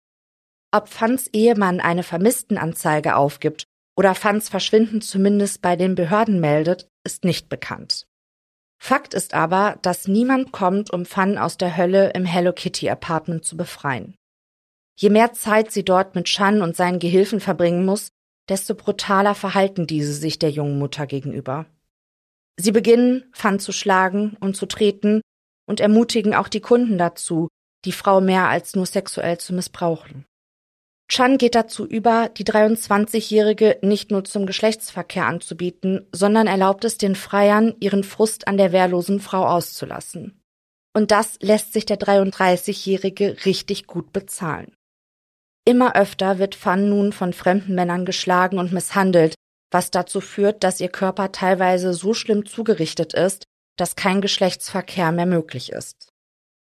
Ob 0.72 0.88
Fans 0.88 1.28
Ehemann 1.32 1.80
eine 1.80 2.02
Vermisstenanzeige 2.02 3.16
aufgibt 3.16 3.64
oder 3.96 4.14
Fans 4.14 4.48
Verschwinden 4.48 5.00
zumindest 5.00 5.62
bei 5.62 5.76
den 5.76 5.94
Behörden 5.94 6.38
meldet, 6.38 6.88
ist 7.04 7.24
nicht 7.24 7.48
bekannt. 7.48 8.04
Fakt 8.78 9.14
ist 9.14 9.32
aber, 9.32 9.78
dass 9.80 10.06
niemand 10.06 10.52
kommt, 10.52 10.92
um 10.92 11.06
Fan 11.06 11.38
aus 11.38 11.56
der 11.56 11.78
Hölle 11.78 12.10
im 12.10 12.26
Hello 12.26 12.52
Kitty 12.52 12.90
Apartment 12.90 13.44
zu 13.44 13.56
befreien. 13.56 14.14
Je 14.98 15.10
mehr 15.10 15.32
Zeit 15.34 15.70
sie 15.70 15.84
dort 15.84 16.14
mit 16.14 16.26
Chan 16.26 16.62
und 16.62 16.74
seinen 16.74 16.98
Gehilfen 16.98 17.40
verbringen 17.40 17.84
muss, 17.84 18.08
desto 18.48 18.74
brutaler 18.74 19.34
verhalten 19.34 19.86
diese 19.86 20.12
sich 20.12 20.38
der 20.38 20.50
jungen 20.50 20.78
Mutter 20.78 21.06
gegenüber. 21.06 21.66
Sie 22.58 22.72
beginnen, 22.72 23.24
Fan 23.32 23.58
zu 23.58 23.72
schlagen 23.72 24.36
und 24.40 24.56
zu 24.56 24.66
treten 24.66 25.20
und 25.66 25.80
ermutigen 25.80 26.34
auch 26.34 26.48
die 26.48 26.60
Kunden 26.60 26.96
dazu, 26.96 27.48
die 27.84 27.92
Frau 27.92 28.20
mehr 28.20 28.48
als 28.48 28.74
nur 28.74 28.86
sexuell 28.86 29.38
zu 29.38 29.52
missbrauchen. 29.52 30.24
Chan 31.08 31.38
geht 31.38 31.54
dazu 31.54 31.86
über, 31.86 32.28
die 32.30 32.44
23-Jährige 32.44 33.78
nicht 33.82 34.10
nur 34.10 34.24
zum 34.24 34.46
Geschlechtsverkehr 34.46 35.26
anzubieten, 35.26 36.06
sondern 36.12 36.48
erlaubt 36.48 36.84
es 36.84 36.98
den 36.98 37.14
Freiern, 37.14 37.74
ihren 37.78 38.02
Frust 38.02 38.48
an 38.48 38.56
der 38.56 38.72
wehrlosen 38.72 39.20
Frau 39.20 39.46
auszulassen. 39.46 40.40
Und 40.94 41.10
das 41.10 41.38
lässt 41.40 41.74
sich 41.74 41.84
der 41.84 41.98
33-Jährige 41.98 43.44
richtig 43.44 43.86
gut 43.86 44.12
bezahlen. 44.12 44.75
Immer 45.68 45.96
öfter 45.96 46.38
wird 46.38 46.54
Fan 46.54 46.88
nun 46.88 47.12
von 47.12 47.32
fremden 47.32 47.74
Männern 47.74 48.06
geschlagen 48.06 48.58
und 48.58 48.72
misshandelt, 48.72 49.34
was 49.72 49.90
dazu 49.90 50.20
führt, 50.20 50.62
dass 50.62 50.80
ihr 50.80 50.88
Körper 50.88 51.32
teilweise 51.32 51.92
so 51.92 52.14
schlimm 52.14 52.46
zugerichtet 52.46 53.14
ist, 53.14 53.44
dass 53.76 53.96
kein 53.96 54.20
Geschlechtsverkehr 54.20 55.10
mehr 55.10 55.26
möglich 55.26 55.72
ist. 55.72 56.10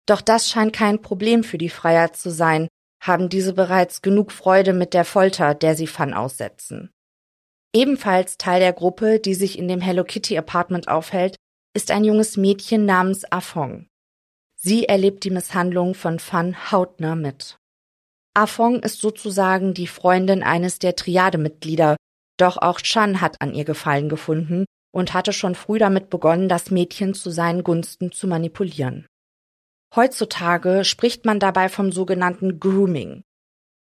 Doch 0.06 0.20
das 0.20 0.50
scheint 0.50 0.74
kein 0.74 1.02
Problem 1.02 1.44
für 1.44 1.58
die 1.58 1.70
Freier 1.70 2.12
zu 2.12 2.30
sein, 2.30 2.68
haben 3.02 3.30
diese 3.30 3.54
bereits 3.54 4.02
genug 4.02 4.34
Freude 4.34 4.74
mit 4.74 4.94
der 4.94 5.06
Folter, 5.06 5.56
der 5.56 5.76
sie 5.76 5.88
Fan 5.88 6.14
aussetzen. 6.14 6.92
Ebenfalls 7.74 8.38
Teil 8.38 8.60
der 8.60 8.74
Gruppe, 8.74 9.20
die 9.20 9.34
sich 9.34 9.58
in 9.58 9.70
dem 9.70 9.80
Hello 9.80 10.04
Kitty 10.04 10.38
Apartment 10.38 10.90
aufhält, 10.90 11.38
ist 11.74 11.92
ein 11.92 12.04
junges 12.04 12.36
Mädchen 12.36 12.86
namens 12.86 13.32
Afong. 13.32 13.88
Sie 14.56 14.90
erlebt 14.90 15.24
die 15.24 15.30
Misshandlung 15.30 15.94
von 15.94 16.20
Fan 16.20 16.72
hautnah 16.72 17.16
mit. 17.16 17.58
Afong 18.40 18.80
ist 18.84 19.02
sozusagen 19.02 19.74
die 19.74 19.88
Freundin 19.88 20.44
eines 20.44 20.80
der 20.80 20.96
Triademitglieder, 20.96 21.98
doch 22.38 22.56
auch 22.56 22.80
Chan 22.80 23.20
hat 23.20 23.42
an 23.42 23.54
ihr 23.54 23.66
Gefallen 23.66 24.08
gefunden 24.08 24.64
und 24.94 25.14
hatte 25.14 25.34
schon 25.34 25.56
früh 25.56 25.78
damit 25.78 26.10
begonnen, 26.10 26.48
das 26.48 26.72
Mädchen 26.72 27.14
zu 27.14 27.32
seinen 27.32 27.66
Gunsten 27.66 28.14
zu 28.14 28.28
manipulieren. 28.28 29.06
Heutzutage 29.94 30.86
spricht 30.86 31.26
man 31.26 31.42
dabei 31.42 31.68
vom 31.68 31.92
sogenannten 31.92 32.62
Grooming. 32.62 33.24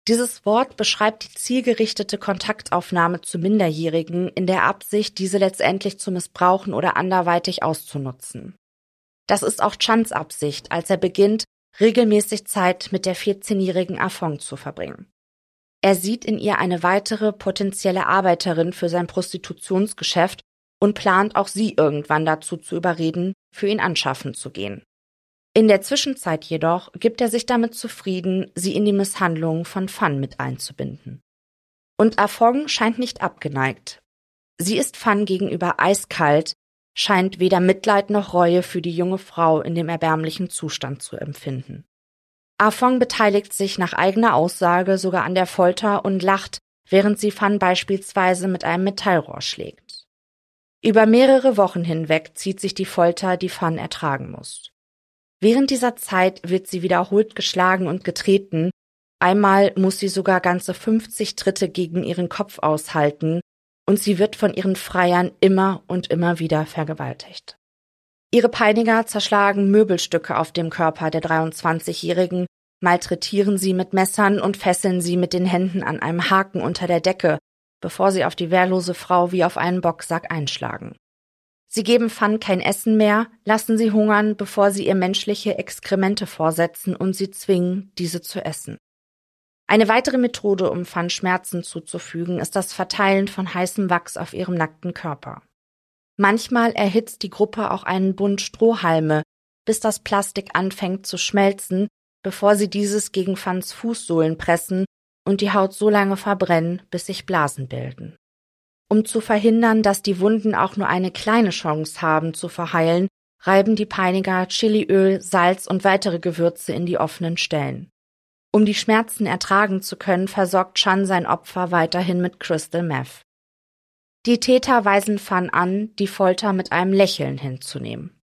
Dieses 0.08 0.44
Wort 0.44 0.76
beschreibt 0.76 1.22
die 1.22 1.34
zielgerichtete 1.34 2.18
Kontaktaufnahme 2.18 3.20
zu 3.20 3.38
Minderjährigen 3.38 4.26
in 4.26 4.48
der 4.48 4.64
Absicht, 4.64 5.20
diese 5.20 5.38
letztendlich 5.38 6.00
zu 6.00 6.10
missbrauchen 6.10 6.74
oder 6.74 6.96
anderweitig 6.96 7.62
auszunutzen. 7.62 8.56
Das 9.28 9.44
ist 9.44 9.62
auch 9.62 9.76
Chans 9.76 10.10
Absicht, 10.10 10.72
als 10.72 10.90
er 10.90 10.96
beginnt, 10.96 11.44
regelmäßig 11.80 12.46
Zeit 12.46 12.88
mit 12.90 13.06
der 13.06 13.16
14-jährigen 13.16 13.98
Afong 13.98 14.38
zu 14.40 14.56
verbringen. 14.56 15.10
Er 15.80 15.94
sieht 15.94 16.24
in 16.24 16.38
ihr 16.38 16.58
eine 16.58 16.82
weitere 16.82 17.32
potenzielle 17.32 18.06
Arbeiterin 18.06 18.72
für 18.72 18.88
sein 18.88 19.06
Prostitutionsgeschäft 19.06 20.42
und 20.80 20.94
plant 20.94 21.36
auch 21.36 21.48
sie 21.48 21.74
irgendwann 21.74 22.24
dazu 22.24 22.56
zu 22.56 22.76
überreden, 22.76 23.32
für 23.54 23.68
ihn 23.68 23.80
anschaffen 23.80 24.34
zu 24.34 24.50
gehen. 24.50 24.82
In 25.54 25.68
der 25.68 25.80
Zwischenzeit 25.80 26.44
jedoch 26.44 26.92
gibt 26.92 27.20
er 27.20 27.28
sich 27.28 27.46
damit 27.46 27.74
zufrieden, 27.74 28.50
sie 28.54 28.74
in 28.74 28.84
die 28.84 28.92
Misshandlung 28.92 29.64
von 29.64 29.88
Fan 29.88 30.20
mit 30.20 30.38
einzubinden. 30.40 31.20
Und 31.96 32.18
Afong 32.18 32.68
scheint 32.68 32.98
nicht 32.98 33.22
abgeneigt. 33.22 34.00
Sie 34.60 34.76
ist 34.76 34.96
Fan 34.96 35.24
gegenüber 35.24 35.80
eiskalt, 35.80 36.54
scheint 36.98 37.38
weder 37.38 37.60
Mitleid 37.60 38.10
noch 38.10 38.34
Reue 38.34 38.64
für 38.64 38.82
die 38.82 38.90
junge 38.90 39.18
Frau 39.18 39.60
in 39.60 39.76
dem 39.76 39.88
erbärmlichen 39.88 40.50
Zustand 40.50 41.00
zu 41.00 41.16
empfinden. 41.16 41.84
Afong 42.58 42.98
beteiligt 42.98 43.52
sich 43.52 43.78
nach 43.78 43.92
eigener 43.92 44.34
Aussage 44.34 44.98
sogar 44.98 45.22
an 45.22 45.36
der 45.36 45.46
Folter 45.46 46.04
und 46.04 46.24
lacht, 46.24 46.58
während 46.90 47.20
sie 47.20 47.30
Fan 47.30 47.60
beispielsweise 47.60 48.48
mit 48.48 48.64
einem 48.64 48.82
Metallrohr 48.82 49.42
schlägt. 49.42 50.06
Über 50.82 51.06
mehrere 51.06 51.56
Wochen 51.56 51.84
hinweg 51.84 52.32
zieht 52.34 52.58
sich 52.58 52.74
die 52.74 52.84
Folter, 52.84 53.36
die 53.36 53.48
Fan 53.48 53.78
ertragen 53.78 54.32
muss. 54.32 54.72
Während 55.40 55.70
dieser 55.70 55.94
Zeit 55.94 56.40
wird 56.48 56.66
sie 56.66 56.82
wiederholt 56.82 57.36
geschlagen 57.36 57.86
und 57.86 58.02
getreten, 58.02 58.70
einmal 59.20 59.72
muss 59.76 59.98
sie 59.98 60.08
sogar 60.08 60.40
ganze 60.40 60.74
50 60.74 61.36
Tritte 61.36 61.68
gegen 61.68 62.02
ihren 62.02 62.28
Kopf 62.28 62.58
aushalten, 62.58 63.40
und 63.88 63.98
sie 63.98 64.18
wird 64.18 64.36
von 64.36 64.52
ihren 64.52 64.76
Freiern 64.76 65.30
immer 65.40 65.82
und 65.86 66.08
immer 66.08 66.38
wieder 66.38 66.66
vergewaltigt. 66.66 67.56
Ihre 68.30 68.50
Peiniger 68.50 69.06
zerschlagen 69.06 69.70
Möbelstücke 69.70 70.36
auf 70.36 70.52
dem 70.52 70.68
Körper 70.68 71.10
der 71.10 71.22
23-Jährigen, 71.22 72.44
malträtieren 72.80 73.56
sie 73.56 73.72
mit 73.72 73.94
Messern 73.94 74.40
und 74.40 74.58
fesseln 74.58 75.00
sie 75.00 75.16
mit 75.16 75.32
den 75.32 75.46
Händen 75.46 75.82
an 75.82 76.00
einem 76.00 76.28
Haken 76.28 76.60
unter 76.60 76.86
der 76.86 77.00
Decke, 77.00 77.38
bevor 77.80 78.12
sie 78.12 78.26
auf 78.26 78.36
die 78.36 78.50
wehrlose 78.50 78.92
Frau 78.92 79.32
wie 79.32 79.42
auf 79.42 79.56
einen 79.56 79.80
Bocksack 79.80 80.30
einschlagen. 80.30 80.94
Sie 81.66 81.82
geben 81.82 82.10
Fan 82.10 82.40
kein 82.40 82.60
Essen 82.60 82.98
mehr, 82.98 83.28
lassen 83.46 83.78
sie 83.78 83.90
hungern, 83.90 84.36
bevor 84.36 84.70
sie 84.70 84.86
ihr 84.86 84.96
menschliche 84.96 85.56
Exkremente 85.56 86.26
vorsetzen 86.26 86.94
und 86.94 87.16
sie 87.16 87.30
zwingen, 87.30 87.90
diese 87.96 88.20
zu 88.20 88.44
essen. 88.44 88.76
Eine 89.70 89.86
weitere 89.86 90.16
Methode, 90.16 90.70
um 90.70 90.86
Fan 90.86 91.10
Schmerzen 91.10 91.62
zuzufügen, 91.62 92.40
ist 92.40 92.56
das 92.56 92.72
Verteilen 92.72 93.28
von 93.28 93.52
heißem 93.52 93.90
Wachs 93.90 94.16
auf 94.16 94.32
ihrem 94.32 94.54
nackten 94.54 94.94
Körper. 94.94 95.42
Manchmal 96.16 96.72
erhitzt 96.72 97.22
die 97.22 97.30
Gruppe 97.30 97.70
auch 97.70 97.84
einen 97.84 98.16
Bund 98.16 98.40
Strohhalme, 98.40 99.22
bis 99.66 99.78
das 99.78 100.00
Plastik 100.00 100.50
anfängt 100.54 101.06
zu 101.06 101.18
schmelzen, 101.18 101.86
bevor 102.24 102.56
sie 102.56 102.70
dieses 102.70 103.12
gegen 103.12 103.36
Fans 103.36 103.74
Fußsohlen 103.74 104.38
pressen 104.38 104.86
und 105.26 105.42
die 105.42 105.52
Haut 105.52 105.74
so 105.74 105.90
lange 105.90 106.16
verbrennen, 106.16 106.80
bis 106.90 107.04
sich 107.04 107.26
Blasen 107.26 107.68
bilden. 107.68 108.16
Um 108.88 109.04
zu 109.04 109.20
verhindern, 109.20 109.82
dass 109.82 110.00
die 110.00 110.18
Wunden 110.18 110.54
auch 110.54 110.76
nur 110.76 110.88
eine 110.88 111.10
kleine 111.10 111.50
Chance 111.50 112.00
haben 112.00 112.32
zu 112.32 112.48
verheilen, 112.48 113.06
reiben 113.42 113.76
die 113.76 113.86
Peiniger 113.86 114.46
Chiliöl, 114.48 115.20
Salz 115.20 115.66
und 115.66 115.84
weitere 115.84 116.18
Gewürze 116.18 116.72
in 116.72 116.86
die 116.86 116.96
offenen 116.96 117.36
Stellen. 117.36 117.90
Um 118.52 118.64
die 118.64 118.74
Schmerzen 118.74 119.26
ertragen 119.26 119.82
zu 119.82 119.96
können, 119.96 120.28
versorgt 120.28 120.78
Chan 120.78 121.06
sein 121.06 121.26
Opfer 121.26 121.70
weiterhin 121.70 122.20
mit 122.20 122.40
Crystal 122.40 122.82
Meth. 122.82 123.22
Die 124.26 124.40
Täter 124.40 124.84
weisen 124.84 125.18
Fan 125.18 125.50
an, 125.50 125.94
die 125.96 126.06
Folter 126.06 126.52
mit 126.52 126.72
einem 126.72 126.92
Lächeln 126.92 127.38
hinzunehmen. 127.38 128.20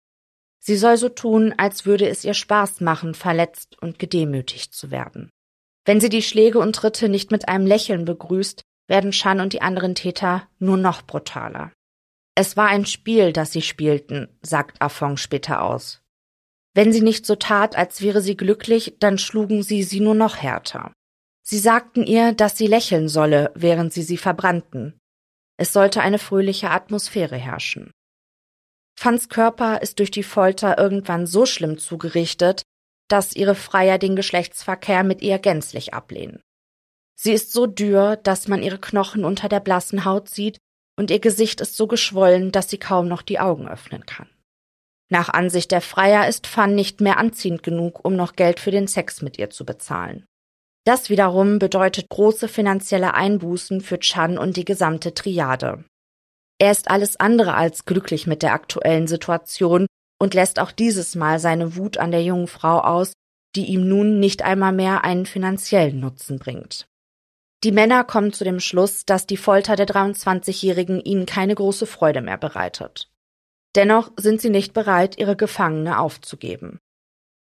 Sie 0.60 0.78
soll 0.78 0.98
so 0.98 1.10
tun, 1.10 1.54
als 1.58 1.86
würde 1.86 2.08
es 2.10 2.24
ihr 2.24 2.34
Spaß 2.34 2.82
machen, 2.82 3.14
verletzt 3.14 3.78
und 3.82 4.00
gedemütigt 4.00 4.74
zu 4.74 4.90
werden. 4.90 5.30
Wenn 5.86 6.02
sie 6.02 6.10
die 6.10 6.24
Schläge 6.24 6.58
und 6.58 6.76
Tritte 6.76 7.08
nicht 7.08 7.32
mit 7.32 7.48
einem 7.48 7.68
Lächeln 7.68 8.06
begrüßt, 8.06 8.64
werden 8.88 9.12
Chan 9.12 9.40
und 9.40 9.54
die 9.54 9.62
anderen 9.62 9.94
Täter 9.94 10.48
nur 10.58 10.78
noch 10.78 11.04
brutaler. 11.04 11.72
Es 12.36 12.58
war 12.58 12.68
ein 12.68 12.86
Spiel, 12.86 13.32
das 13.32 13.52
sie 13.52 13.62
spielten, 13.62 14.28
sagt 14.42 14.82
Afong 14.82 15.18
später 15.18 15.62
aus. 15.62 16.02
Wenn 16.76 16.92
sie 16.92 17.02
nicht 17.02 17.26
so 17.26 17.36
tat, 17.36 17.78
als 17.78 18.02
wäre 18.02 18.22
sie 18.22 18.36
glücklich, 18.36 18.98
dann 19.00 19.18
schlugen 19.18 19.64
sie 19.64 19.82
sie 19.82 20.02
nur 20.02 20.14
noch 20.14 20.36
härter. 20.36 20.92
Sie 21.42 21.58
sagten 21.58 22.06
ihr, 22.06 22.34
dass 22.34 22.58
sie 22.58 22.68
lächeln 22.68 23.08
solle, 23.08 23.52
während 23.56 23.94
sie 23.94 24.04
sie 24.04 24.18
verbrannten. 24.18 25.00
Es 25.58 25.72
sollte 25.72 26.02
eine 26.02 26.20
fröhliche 26.20 26.72
Atmosphäre 26.72 27.38
herrschen. 27.38 27.92
Fans 29.00 29.30
Körper 29.30 29.82
ist 29.82 30.00
durch 30.00 30.12
die 30.12 30.24
Folter 30.24 30.78
irgendwann 30.78 31.28
so 31.28 31.46
schlimm 31.46 31.78
zugerichtet, 31.78 32.64
dass 33.08 33.36
ihre 33.36 33.56
Freier 33.56 33.98
den 33.98 34.16
Geschlechtsverkehr 34.16 35.04
mit 35.04 35.22
ihr 35.22 35.40
gänzlich 35.40 35.94
ablehnen. 35.94 36.42
Sie 37.18 37.32
ist 37.32 37.54
so 37.54 37.68
dürr, 37.68 38.18
dass 38.18 38.50
man 38.50 38.62
ihre 38.62 38.80
Knochen 38.80 39.24
unter 39.24 39.48
der 39.48 39.62
blassen 39.62 40.04
Haut 40.04 40.30
sieht, 40.30 40.58
und 40.98 41.12
ihr 41.12 41.20
Gesicht 41.20 41.62
ist 41.62 41.78
so 41.78 41.88
geschwollen, 41.88 42.52
dass 42.52 42.70
sie 42.70 42.78
kaum 42.78 43.08
noch 43.08 43.22
die 43.22 43.40
Augen 43.40 43.68
öffnen 43.68 44.06
kann. 44.06 44.30
Nach 45.10 45.30
Ansicht 45.30 45.72
der 45.72 45.82
Freier 45.82 46.28
ist 46.28 46.48
Fan 46.48 46.74
nicht 46.74 47.02
mehr 47.02 47.18
anziehend 47.18 47.64
genug, 47.64 48.04
um 48.04 48.16
noch 48.16 48.36
Geld 48.36 48.60
für 48.60 48.72
den 48.72 48.88
Sex 48.88 49.22
mit 49.22 49.38
ihr 49.38 49.50
zu 49.50 49.66
bezahlen. 49.66 50.26
Das 50.86 51.10
wiederum 51.10 51.60
bedeutet 51.60 52.10
große 52.10 52.48
finanzielle 52.48 53.14
Einbußen 53.14 53.82
für 53.82 54.00
Chan 54.00 54.38
und 54.38 54.56
die 54.58 54.66
gesamte 54.66 55.14
Triade. 55.14 55.84
Er 56.60 56.72
ist 56.72 56.90
alles 56.90 57.20
andere 57.20 57.56
als 57.56 57.86
glücklich 57.86 58.28
mit 58.28 58.42
der 58.42 58.54
aktuellen 58.54 59.08
Situation 59.08 59.88
und 60.20 60.34
lässt 60.34 60.60
auch 60.60 60.72
dieses 60.72 61.16
Mal 61.16 61.40
seine 61.40 61.76
Wut 61.76 61.98
an 61.98 62.12
der 62.12 62.24
jungen 62.24 62.48
Frau 62.48 62.80
aus, 62.80 63.14
die 63.56 63.66
ihm 63.66 63.88
nun 63.88 64.20
nicht 64.20 64.44
einmal 64.44 64.72
mehr 64.72 65.04
einen 65.04 65.26
finanziellen 65.26 66.00
Nutzen 66.00 66.40
bringt. 66.40 66.88
Die 67.64 67.72
Männer 67.72 68.04
kommen 68.04 68.32
zu 68.32 68.44
dem 68.44 68.60
Schluss, 68.60 69.06
dass 69.06 69.26
die 69.26 69.38
Folter 69.38 69.76
der 69.76 69.88
23-Jährigen 69.88 71.02
ihnen 71.02 71.26
keine 71.26 71.56
große 71.56 71.88
Freude 71.88 72.22
mehr 72.22 72.38
bereitet. 72.38 73.10
Dennoch 73.76 74.12
sind 74.18 74.42
sie 74.42 74.50
nicht 74.50 74.74
bereit, 74.74 75.18
ihre 75.18 75.36
Gefangene 75.36 76.00
aufzugeben. 76.00 76.80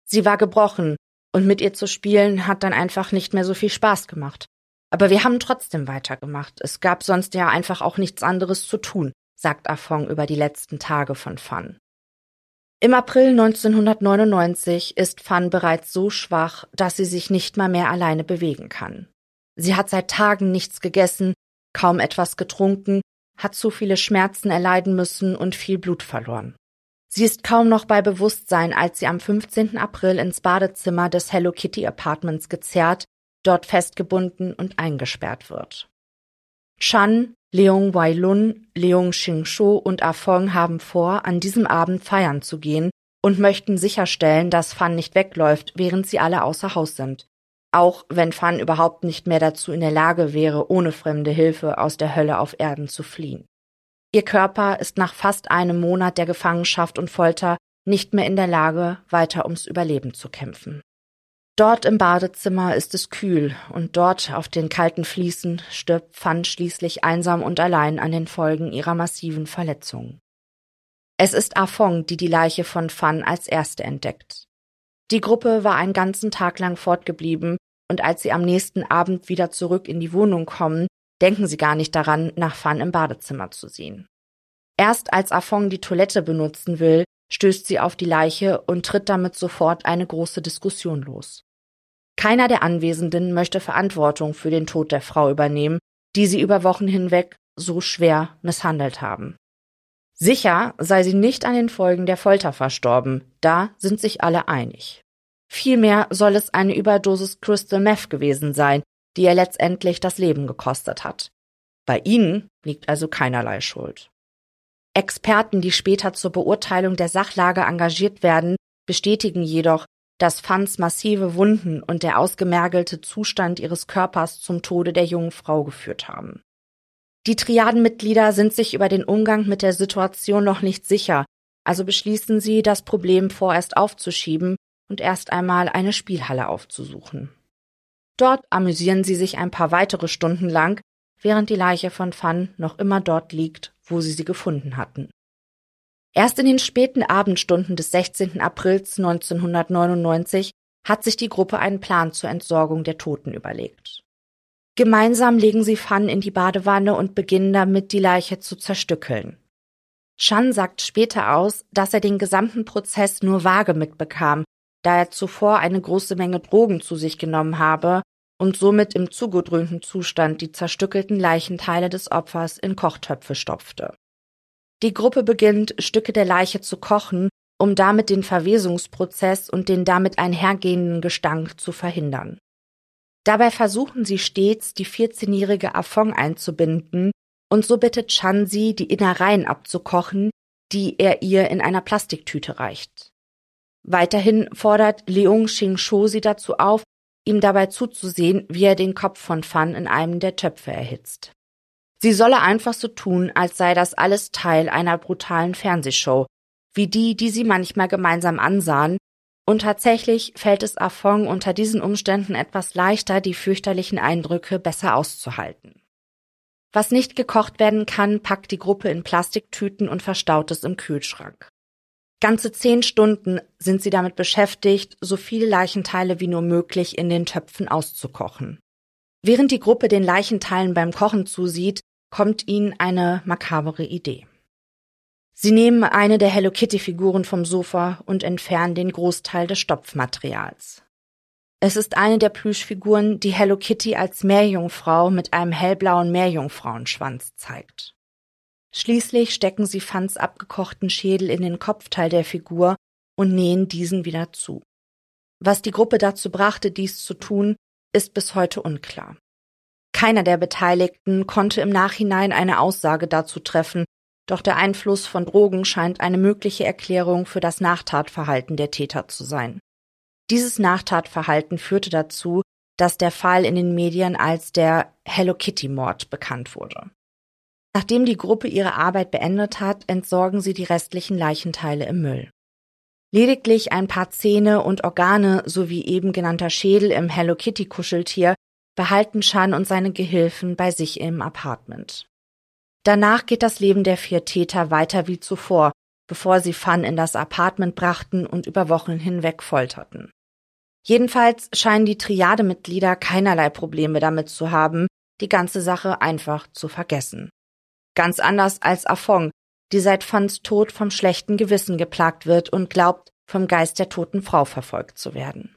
Sie 0.05 0.25
war 0.25 0.37
gebrochen, 0.37 0.97
und 1.33 1.47
mit 1.47 1.61
ihr 1.61 1.73
zu 1.73 1.87
spielen 1.87 2.47
hat 2.47 2.63
dann 2.63 2.73
einfach 2.73 3.13
nicht 3.13 3.35
mehr 3.35 3.45
so 3.45 3.55
viel 3.55 3.71
Spaß 3.71 4.09
gemacht. 4.09 4.47
Aber 4.91 5.09
wir 5.11 5.23
haben 5.23 5.39
trotzdem 5.39 5.87
weitergemacht. 5.87 6.61
Es 6.61 6.81
gab 6.81 7.05
sonst 7.05 7.35
ja 7.35 7.49
einfach 7.49 7.81
auch 7.81 7.97
nichts 7.97 8.23
anderes 8.23 8.67
zu 8.67 8.77
tun, 8.77 9.13
sagt 9.37 9.71
Afong 9.71 10.09
über 10.09 10.27
die 10.27 10.35
letzten 10.35 10.81
Tage 10.81 11.15
von 11.15 11.39
Fan. 11.39 11.79
Im 12.81 12.95
April 12.95 13.29
1999 13.29 14.97
ist 14.97 15.21
Fan 15.21 15.51
bereits 15.51 15.93
so 15.93 16.11
schwach, 16.11 16.65
dass 16.73 16.97
sie 16.97 17.05
sich 17.05 17.31
nicht 17.31 17.57
mal 17.57 17.69
mehr 17.69 17.91
alleine 17.91 18.25
bewegen 18.25 18.69
kann. 18.69 19.07
Sie 19.55 19.77
hat 19.77 19.91
seit 19.91 20.11
Tagen 20.11 20.51
nichts 20.51 20.81
gegessen, 20.81 21.35
kaum 21.73 22.01
etwas 22.01 22.37
getrunken, 22.37 23.03
hat 23.43 23.55
zu 23.55 23.71
viele 23.71 23.97
Schmerzen 23.97 24.51
erleiden 24.51 24.95
müssen 24.95 25.35
und 25.35 25.55
viel 25.55 25.79
Blut 25.79 26.03
verloren. 26.03 26.55
Sie 27.13 27.25
ist 27.25 27.43
kaum 27.43 27.69
noch 27.69 27.87
bei 27.87 28.03
Bewusstsein, 28.03 28.73
als 28.73 29.01
sie 29.01 29.07
am 29.07 29.19
15. 29.19 29.77
April 29.79 30.19
ins 30.19 30.41
Badezimmer 30.41 31.09
des 31.09 31.33
Hello 31.33 31.51
Kitty 31.51 31.87
Apartments 31.87 32.49
gezerrt, 32.49 33.05
dort 33.43 33.67
festgebunden 33.67 34.53
und 34.53 34.79
eingesperrt 34.79 35.51
wird. 35.51 35.89
Chan, 36.79 37.35
Leung 37.53 37.95
Wai-lun, 37.95 38.69
Leung 38.77 39.11
Xing-shu 39.11 39.77
und 39.77 40.03
Afong 40.03 40.55
haben 40.55 40.79
vor, 40.79 41.27
an 41.27 41.41
diesem 41.41 41.67
Abend 41.67 42.05
feiern 42.05 42.43
zu 42.43 42.61
gehen 42.61 42.91
und 43.23 43.39
möchten 43.39 43.77
sicherstellen, 43.77 44.51
dass 44.51 44.73
Fan 44.73 44.95
nicht 44.95 45.15
wegläuft, 45.15 45.73
während 45.75 46.07
sie 46.07 46.21
alle 46.21 46.45
außer 46.45 46.75
Haus 46.75 46.95
sind 46.95 47.27
auch 47.73 48.05
wenn 48.09 48.33
Fan 48.33 48.59
überhaupt 48.59 49.05
nicht 49.05 49.27
mehr 49.27 49.39
dazu 49.39 49.73
in 49.73 49.81
der 49.81 49.91
Lage 49.91 50.33
wäre, 50.33 50.71
ohne 50.71 50.93
fremde 50.93 51.31
Hilfe 51.31 51.79
aus 51.79 51.97
der 51.97 52.17
Hölle 52.17 52.39
auf 52.39 52.57
Erden 52.59 52.89
zu 52.89 53.03
fliehen. 53.03 53.47
Ihr 54.13 54.25
Körper 54.25 54.81
ist 54.81 54.97
nach 54.97 55.15
fast 55.15 55.51
einem 55.51 55.81
Monat 55.81 56.19
der 56.19 56.27
Gefangenschaft 56.27 56.99
und 56.99 57.11
Folter 57.11 57.57
nicht 57.87 58.13
mehr 58.13 58.27
in 58.27 58.37
der 58.37 58.49
Lage, 58.49 58.99
weiter 59.09 59.45
ums 59.45 59.67
Überleben 59.67 60.15
zu 60.15 60.29
kämpfen. 60.29 60.81
Dort 61.57 61.85
im 61.85 61.99
Badezimmer 61.99 62.75
ist 62.75 62.95
es 62.95 63.11
kühl 63.11 63.55
und 63.73 63.97
dort 63.97 64.33
auf 64.33 64.49
den 64.49 64.69
kalten 64.69 65.05
Fliesen 65.05 65.61
stirbt 65.71 66.17
Fan 66.17 66.45
schließlich 66.45 67.05
einsam 67.05 67.43
und 67.43 67.61
allein 67.61 67.99
an 67.99 68.13
den 68.13 68.27
Folgen 68.27 68.73
ihrer 68.73 68.95
massiven 68.95 69.47
Verletzungen. 69.47 70.21
Es 71.19 71.35
ist 71.35 71.59
Afong, 71.59 72.07
die 72.07 72.17
die 72.17 72.29
Leiche 72.29 72.65
von 72.65 72.89
Fan 72.89 73.23
als 73.23 73.47
erste 73.47 73.85
entdeckt. 73.85 74.47
Die 75.11 75.21
Gruppe 75.21 75.65
war 75.65 75.75
einen 75.75 75.93
ganzen 75.93 76.31
Tag 76.31 76.59
lang 76.59 76.77
fortgeblieben 76.77 77.57
und 77.91 78.03
als 78.05 78.23
sie 78.23 78.33
am 78.33 78.43
nächsten 78.43 78.85
Abend 78.85 79.29
wieder 79.29 79.51
zurück 79.51 79.89
in 79.89 79.99
die 79.99 80.13
Wohnung 80.13 80.47
kommen, 80.47 80.87
denken 81.21 81.47
sie 81.47 81.57
gar 81.57 81.75
nicht 81.75 81.95
daran, 81.95 82.33
nach 82.37 82.55
Fan 82.55 82.81
im 82.81 82.93
Badezimmer 82.93 83.51
zu 83.51 83.69
sehen. 83.69 84.07
Erst 84.79 85.13
als 85.13 85.33
Afong 85.33 85.69
die 85.69 85.81
Toilette 85.81 86.23
benutzen 86.23 86.79
will, 86.79 87.05
stößt 87.33 87.67
sie 87.67 87.81
auf 87.81 87.97
die 87.97 88.07
Leiche 88.07 88.61
und 88.63 88.87
tritt 88.87 89.09
damit 89.09 89.35
sofort 89.35 89.85
eine 89.85 90.07
große 90.07 90.41
Diskussion 90.43 91.03
los. 91.03 91.43
Keiner 92.17 92.49
der 92.49 92.63
Anwesenden 92.63 93.33
möchte 93.33 93.61
Verantwortung 93.61 94.35
für 94.35 94.51
den 94.51 94.67
Tod 94.67 94.93
der 94.93 95.01
Frau 95.01 95.31
übernehmen, 95.31 95.79
die 96.17 96.27
sie 96.27 96.41
über 96.41 96.65
Wochen 96.65 96.89
hinweg 96.89 97.37
so 97.59 97.81
schwer 97.81 98.39
misshandelt 98.43 99.01
haben. 99.01 99.37
Sicher 100.23 100.75
sei 100.77 101.03
sie 101.03 101.15
nicht 101.15 101.47
an 101.47 101.55
den 101.55 101.71
Folgen 101.71 102.05
der 102.05 102.19
Folter 102.19 102.53
verstorben, 102.53 103.25
da 103.41 103.71
sind 103.79 104.01
sich 104.01 104.23
alle 104.23 104.49
einig. 104.49 105.01
Vielmehr 105.51 106.09
soll 106.11 106.37
es 106.37 106.53
eine 106.53 106.77
Überdosis 106.77 107.41
Crystal 107.41 107.81
Meth 107.81 108.11
gewesen 108.11 108.53
sein, 108.53 108.83
die 109.17 109.23
ihr 109.23 109.35
letztendlich 109.35 109.99
das 109.99 110.19
Leben 110.19 110.47
gekostet 110.47 111.05
hat. 111.05 111.33
Bei 111.87 112.01
ihnen 112.05 112.49
liegt 112.65 112.89
also 112.89 113.09
keinerlei 113.09 113.63
Schuld. 113.63 114.11
Experten, 114.95 115.63
die 115.63 115.73
später 115.73 116.13
zur 116.13 116.33
Beurteilung 116.33 116.97
der 116.97 117.09
Sachlage 117.09 117.63
engagiert 117.63 118.23
werden, 118.23 118.57
bestätigen 118.87 119.43
jedoch, 119.43 119.87
dass 120.19 120.41
Fans 120.41 120.79
massive 120.79 121.35
Wunden 121.35 121.83
und 121.83 122.03
der 122.03 122.19
ausgemergelte 122.19 123.01
Zustand 123.01 123.59
ihres 123.59 123.87
Körpers 123.87 124.41
zum 124.41 124.61
Tode 124.61 124.93
der 124.93 125.07
jungen 125.07 125.31
Frau 125.31 125.65
geführt 125.65 126.09
haben. 126.09 126.43
Die 127.27 127.37
Triadenmitglieder 127.37 128.33
sind 128.33 128.55
sich 128.55 128.75
über 128.75 128.89
den 128.89 129.05
Umgang 129.05 129.47
mit 129.47 129.63
der 129.63 129.73
Situation 129.73 130.43
noch 130.43 130.63
nicht 130.63 130.87
sicher, 130.87 131.27
also 131.65 131.85
beschließen 131.85 132.41
sie, 132.41 132.63
das 132.63 132.83
Problem 132.83 133.31
vorerst 133.31 133.77
aufzuschieben 133.77 134.57
und 134.89 135.01
erst 135.01 135.33
einmal 135.33 135.69
eine 135.69 135.93
Spielhalle 135.93 136.49
aufzusuchen. 136.49 137.31
Dort 138.17 138.45
amüsieren 138.51 139.05
sie 139.05 139.15
sich 139.15 139.39
ein 139.39 139.51
paar 139.51 139.71
weitere 139.71 140.09
Stunden 140.09 140.49
lang, 140.49 140.81
während 141.21 141.51
die 141.51 141.57
Leiche 141.57 141.91
von 141.91 142.13
Fan 142.13 142.55
noch 142.57 142.79
immer 142.79 143.01
dort 143.01 143.33
liegt, 143.33 143.75
wo 143.85 144.01
sie 144.01 144.13
sie 144.13 144.25
gefunden 144.25 144.77
hatten. 144.77 145.11
Erst 146.13 146.39
in 146.39 146.47
den 146.47 146.59
späten 146.59 147.03
Abendstunden 147.03 147.77
des 147.77 147.91
16. 147.93 148.41
Aprils 148.41 148.99
1999 148.99 150.51
hat 150.87 151.05
sich 151.05 151.17
die 151.17 151.29
Gruppe 151.29 151.59
einen 151.59 151.81
Plan 151.81 152.13
zur 152.13 152.31
Entsorgung 152.31 152.83
der 152.85 152.99
Toten 152.99 153.33
überlegt. 153.33 154.03
Gemeinsam 154.81 155.37
legen 155.37 155.63
sie 155.63 155.77
Fan 155.77 156.09
in 156.09 156.23
die 156.23 156.31
Badewanne 156.31 156.95
und 156.95 157.15
beginnen 157.15 157.53
damit, 157.53 157.93
die 157.93 157.99
Leiche 157.99 158.39
zu 158.39 158.57
zerstückeln. 158.57 159.37
Chan 160.17 160.55
sagt 160.55 160.81
später 160.81 161.37
aus, 161.37 161.67
dass 161.71 161.93
er 161.93 162.01
den 162.01 162.17
gesamten 162.17 162.65
Prozess 162.65 163.21
nur 163.21 163.45
vage 163.45 163.75
mitbekam, 163.75 164.43
da 164.83 164.97
er 164.97 165.11
zuvor 165.11 165.59
eine 165.59 165.79
große 165.79 166.17
Menge 166.17 166.41
Drogen 166.41 166.81
zu 166.81 166.97
sich 166.97 167.19
genommen 167.19 167.59
habe 167.59 168.01
und 168.39 168.57
somit 168.57 168.95
im 168.95 169.11
zugedröhnten 169.11 169.83
Zustand 169.83 170.41
die 170.41 170.51
zerstückelten 170.51 171.21
Leichenteile 171.21 171.91
des 171.91 172.11
Opfers 172.11 172.57
in 172.57 172.75
Kochtöpfe 172.75 173.35
stopfte. 173.35 173.93
Die 174.83 174.95
Gruppe 174.95 175.25
beginnt, 175.25 175.75
Stücke 175.79 176.15
der 176.15 176.25
Leiche 176.25 176.63
zu 176.63 176.79
kochen, 176.79 177.29
um 177.59 177.75
damit 177.75 178.09
den 178.09 178.23
Verwesungsprozess 178.23 179.51
und 179.51 179.69
den 179.69 179.85
damit 179.85 180.19
einhergehenden 180.19 181.03
Gestank 181.03 181.61
zu 181.61 181.71
verhindern. 181.71 182.39
Dabei 183.25 183.51
versuchen 183.51 184.05
sie 184.05 184.19
stets, 184.19 184.75
die 184.75 184.87
14-jährige 184.87 185.75
Afong 185.75 186.13
einzubinden 186.13 187.11
und 187.53 187.67
so 187.67 187.79
bittet 187.79 188.09
Chan 188.09 188.47
sie, 188.47 188.75
die 188.75 188.87
Innereien 188.87 189.47
abzukochen, 189.47 190.31
die 190.73 190.99
er 190.99 191.23
ihr 191.23 191.51
in 191.51 191.61
einer 191.61 191.81
Plastiktüte 191.81 192.59
reicht. 192.59 193.11
Weiterhin 193.83 194.49
fordert 194.53 195.09
Leung 195.09 195.47
Xing-sho 195.47 196.07
sie 196.07 196.21
dazu 196.21 196.59
auf, 196.59 196.83
ihm 197.27 197.41
dabei 197.41 197.67
zuzusehen, 197.67 198.47
wie 198.49 198.65
er 198.65 198.75
den 198.75 198.95
Kopf 198.95 199.21
von 199.21 199.43
Fan 199.43 199.75
in 199.75 199.87
einem 199.87 200.21
der 200.21 200.37
Töpfe 200.37 200.73
erhitzt. 200.73 201.33
Sie 202.03 202.13
solle 202.13 202.41
einfach 202.41 202.73
so 202.73 202.89
tun, 202.89 203.31
als 203.35 203.59
sei 203.59 203.75
das 203.75 203.95
alles 203.95 204.31
Teil 204.31 204.69
einer 204.69 204.97
brutalen 204.97 205.55
Fernsehshow, 205.55 206.27
wie 206.75 206.87
die, 206.87 207.15
die 207.15 207.31
sie 207.31 207.45
manchmal 207.45 207.89
gemeinsam 207.89 208.39
ansahen, 208.39 208.97
und 209.47 209.63
tatsächlich 209.63 210.33
fällt 210.37 210.63
es 210.63 210.77
Afong 210.77 211.27
unter 211.27 211.53
diesen 211.53 211.83
Umständen 211.83 212.35
etwas 212.35 212.75
leichter, 212.75 213.21
die 213.21 213.35
fürchterlichen 213.35 213.99
Eindrücke 213.99 214.59
besser 214.59 214.95
auszuhalten. 214.95 215.83
Was 216.73 216.93
nicht 216.93 217.17
gekocht 217.17 217.59
werden 217.59 217.85
kann, 217.85 218.21
packt 218.21 218.53
die 218.53 218.59
Gruppe 218.59 218.91
in 218.91 219.03
Plastiktüten 219.03 219.89
und 219.89 220.03
verstaut 220.03 220.51
es 220.51 220.63
im 220.63 220.77
Kühlschrank. 220.77 221.49
Ganze 222.21 222.53
zehn 222.53 222.83
Stunden 222.83 223.41
sind 223.59 223.83
sie 223.83 223.91
damit 223.91 224.15
beschäftigt, 224.15 224.97
so 225.01 225.17
viele 225.17 225.47
Leichenteile 225.47 226.21
wie 226.21 226.29
nur 226.29 226.43
möglich 226.43 226.99
in 226.99 227.09
den 227.09 227.27
Töpfen 227.27 227.67
auszukochen. 227.67 228.61
Während 229.23 229.51
die 229.51 229.61
Gruppe 229.61 229.89
den 229.89 230.03
Leichenteilen 230.03 230.75
beim 230.75 230.93
Kochen 230.93 231.27
zusieht, 231.27 231.81
kommt 232.11 232.47
ihnen 232.47 232.75
eine 232.79 233.23
makabere 233.25 233.85
Idee. 233.85 234.27
Sie 235.43 235.53
nehmen 235.53 235.85
eine 235.85 236.19
der 236.19 236.29
Hello 236.29 236.51
Kitty 236.51 236.79
Figuren 236.79 237.25
vom 237.25 237.47
Sofa 237.47 238.03
und 238.05 238.25
entfernen 238.25 238.75
den 238.75 238.93
Großteil 238.93 239.47
des 239.47 239.59
Stopfmaterials. 239.59 240.83
Es 241.61 241.77
ist 241.77 241.97
eine 241.97 242.19
der 242.19 242.29
Plüschfiguren, 242.29 243.21
die 243.21 243.31
Hello 243.31 243.57
Kitty 243.57 243.97
als 243.97 244.23
Meerjungfrau 244.23 245.09
mit 245.11 245.33
einem 245.33 245.53
hellblauen 245.53 246.13
Meerjungfrauenschwanz 246.13 247.37
zeigt. 247.37 247.95
Schließlich 248.75 249.33
stecken 249.33 249.65
sie 249.65 249.81
Fans 249.81 250.19
abgekochten 250.19 250.91
Schädel 250.91 251.31
in 251.31 251.41
den 251.41 251.59
Kopfteil 251.59 252.11
der 252.11 252.27
Figur 252.27 252.77
und 253.17 253.35
nähen 253.35 253.67
diesen 253.67 254.05
wieder 254.05 254.35
zu. 254.35 254.63
Was 255.43 255.63
die 255.63 255.71
Gruppe 255.71 255.97
dazu 255.97 256.31
brachte, 256.31 256.71
dies 256.71 257.03
zu 257.03 257.15
tun, 257.15 257.57
ist 257.95 258.13
bis 258.13 258.35
heute 258.35 258.61
unklar. 258.61 259.17
Keiner 259.95 260.23
der 260.23 260.37
Beteiligten 260.37 261.27
konnte 261.27 261.63
im 261.63 261.71
Nachhinein 261.71 262.31
eine 262.31 262.61
Aussage 262.61 263.09
dazu 263.09 263.41
treffen, 263.41 263.87
doch 264.31 264.43
der 264.43 264.57
Einfluss 264.57 265.07
von 265.07 265.27
Drogen 265.27 265.65
scheint 265.65 266.01
eine 266.01 266.19
mögliche 266.19 266.65
Erklärung 266.65 267.27
für 267.27 267.41
das 267.41 267.61
Nachtatverhalten 267.61 268.57
der 268.57 268.71
Täter 268.71 269.09
zu 269.09 269.25
sein. 269.25 269.61
Dieses 270.31 270.59
Nachtatverhalten 270.59 271.59
führte 271.59 271.91
dazu, 271.91 272.43
dass 272.77 272.97
der 272.97 273.11
Fall 273.11 273.45
in 273.45 273.57
den 273.57 273.75
Medien 273.75 274.17
als 274.17 274.53
der 274.53 274.95
Hello 275.05 275.35
Kitty 275.35 275.69
Mord 275.69 276.09
bekannt 276.11 276.55
wurde. 276.55 276.91
Nachdem 277.75 278.05
die 278.05 278.17
Gruppe 278.17 278.49
ihre 278.49 278.75
Arbeit 278.75 279.11
beendet 279.11 279.61
hat, 279.61 279.85
entsorgen 279.87 280.41
sie 280.41 280.55
die 280.55 280.65
restlichen 280.65 281.19
Leichenteile 281.19 281.87
im 281.87 282.01
Müll. 282.01 282.31
Lediglich 283.13 283.73
ein 283.73 283.89
paar 283.89 284.11
Zähne 284.11 284.63
und 284.63 284.85
Organe 284.85 285.43
sowie 285.47 285.85
eben 285.85 286.13
genannter 286.13 286.51
Schädel 286.51 286.93
im 286.93 287.09
Hello 287.09 287.35
Kitty 287.35 287.67
Kuscheltier 287.67 288.35
behalten 288.77 289.21
Chan 289.21 289.53
und 289.53 289.67
seine 289.67 289.93
Gehilfen 289.93 290.57
bei 290.57 290.71
sich 290.71 291.01
im 291.01 291.21
Apartment. 291.21 292.07
Danach 292.85 293.27
geht 293.27 293.43
das 293.43 293.61
Leben 293.61 293.85
der 293.85 293.97
vier 293.97 294.25
Täter 294.25 294.71
weiter 294.71 295.07
wie 295.07 295.21
zuvor, 295.21 295.73
bevor 296.09 296.41
sie 296.41 296.53
Fan 296.53 296.83
in 296.85 296.97
das 296.97 297.15
Apartment 297.15 297.75
brachten 297.75 298.27
und 298.27 298.47
über 298.47 298.69
Wochen 298.69 298.99
hinweg 298.99 299.43
folterten. 299.43 300.11
Jedenfalls 300.83 301.51
scheinen 301.53 301.85
die 301.85 301.99
Triademitglieder 301.99 302.97
keinerlei 302.97 303.51
Probleme 303.51 304.01
damit 304.01 304.31
zu 304.31 304.51
haben, 304.51 304.87
die 305.21 305.29
ganze 305.29 305.61
Sache 305.61 306.01
einfach 306.01 306.47
zu 306.53 306.69
vergessen. 306.69 307.29
Ganz 307.95 308.19
anders 308.19 308.63
als 308.63 308.87
Afong, 308.87 309.31
die 309.73 309.81
seit 309.81 310.05
Fans 310.05 310.41
Tod 310.43 310.73
vom 310.73 310.91
schlechten 310.91 311.37
Gewissen 311.37 311.77
geplagt 311.77 312.27
wird 312.27 312.49
und 312.49 312.71
glaubt, 312.71 313.11
vom 313.31 313.47
Geist 313.47 313.79
der 313.79 313.89
toten 313.89 314.23
Frau 314.23 314.45
verfolgt 314.45 314.99
zu 314.99 315.15
werden. 315.15 315.55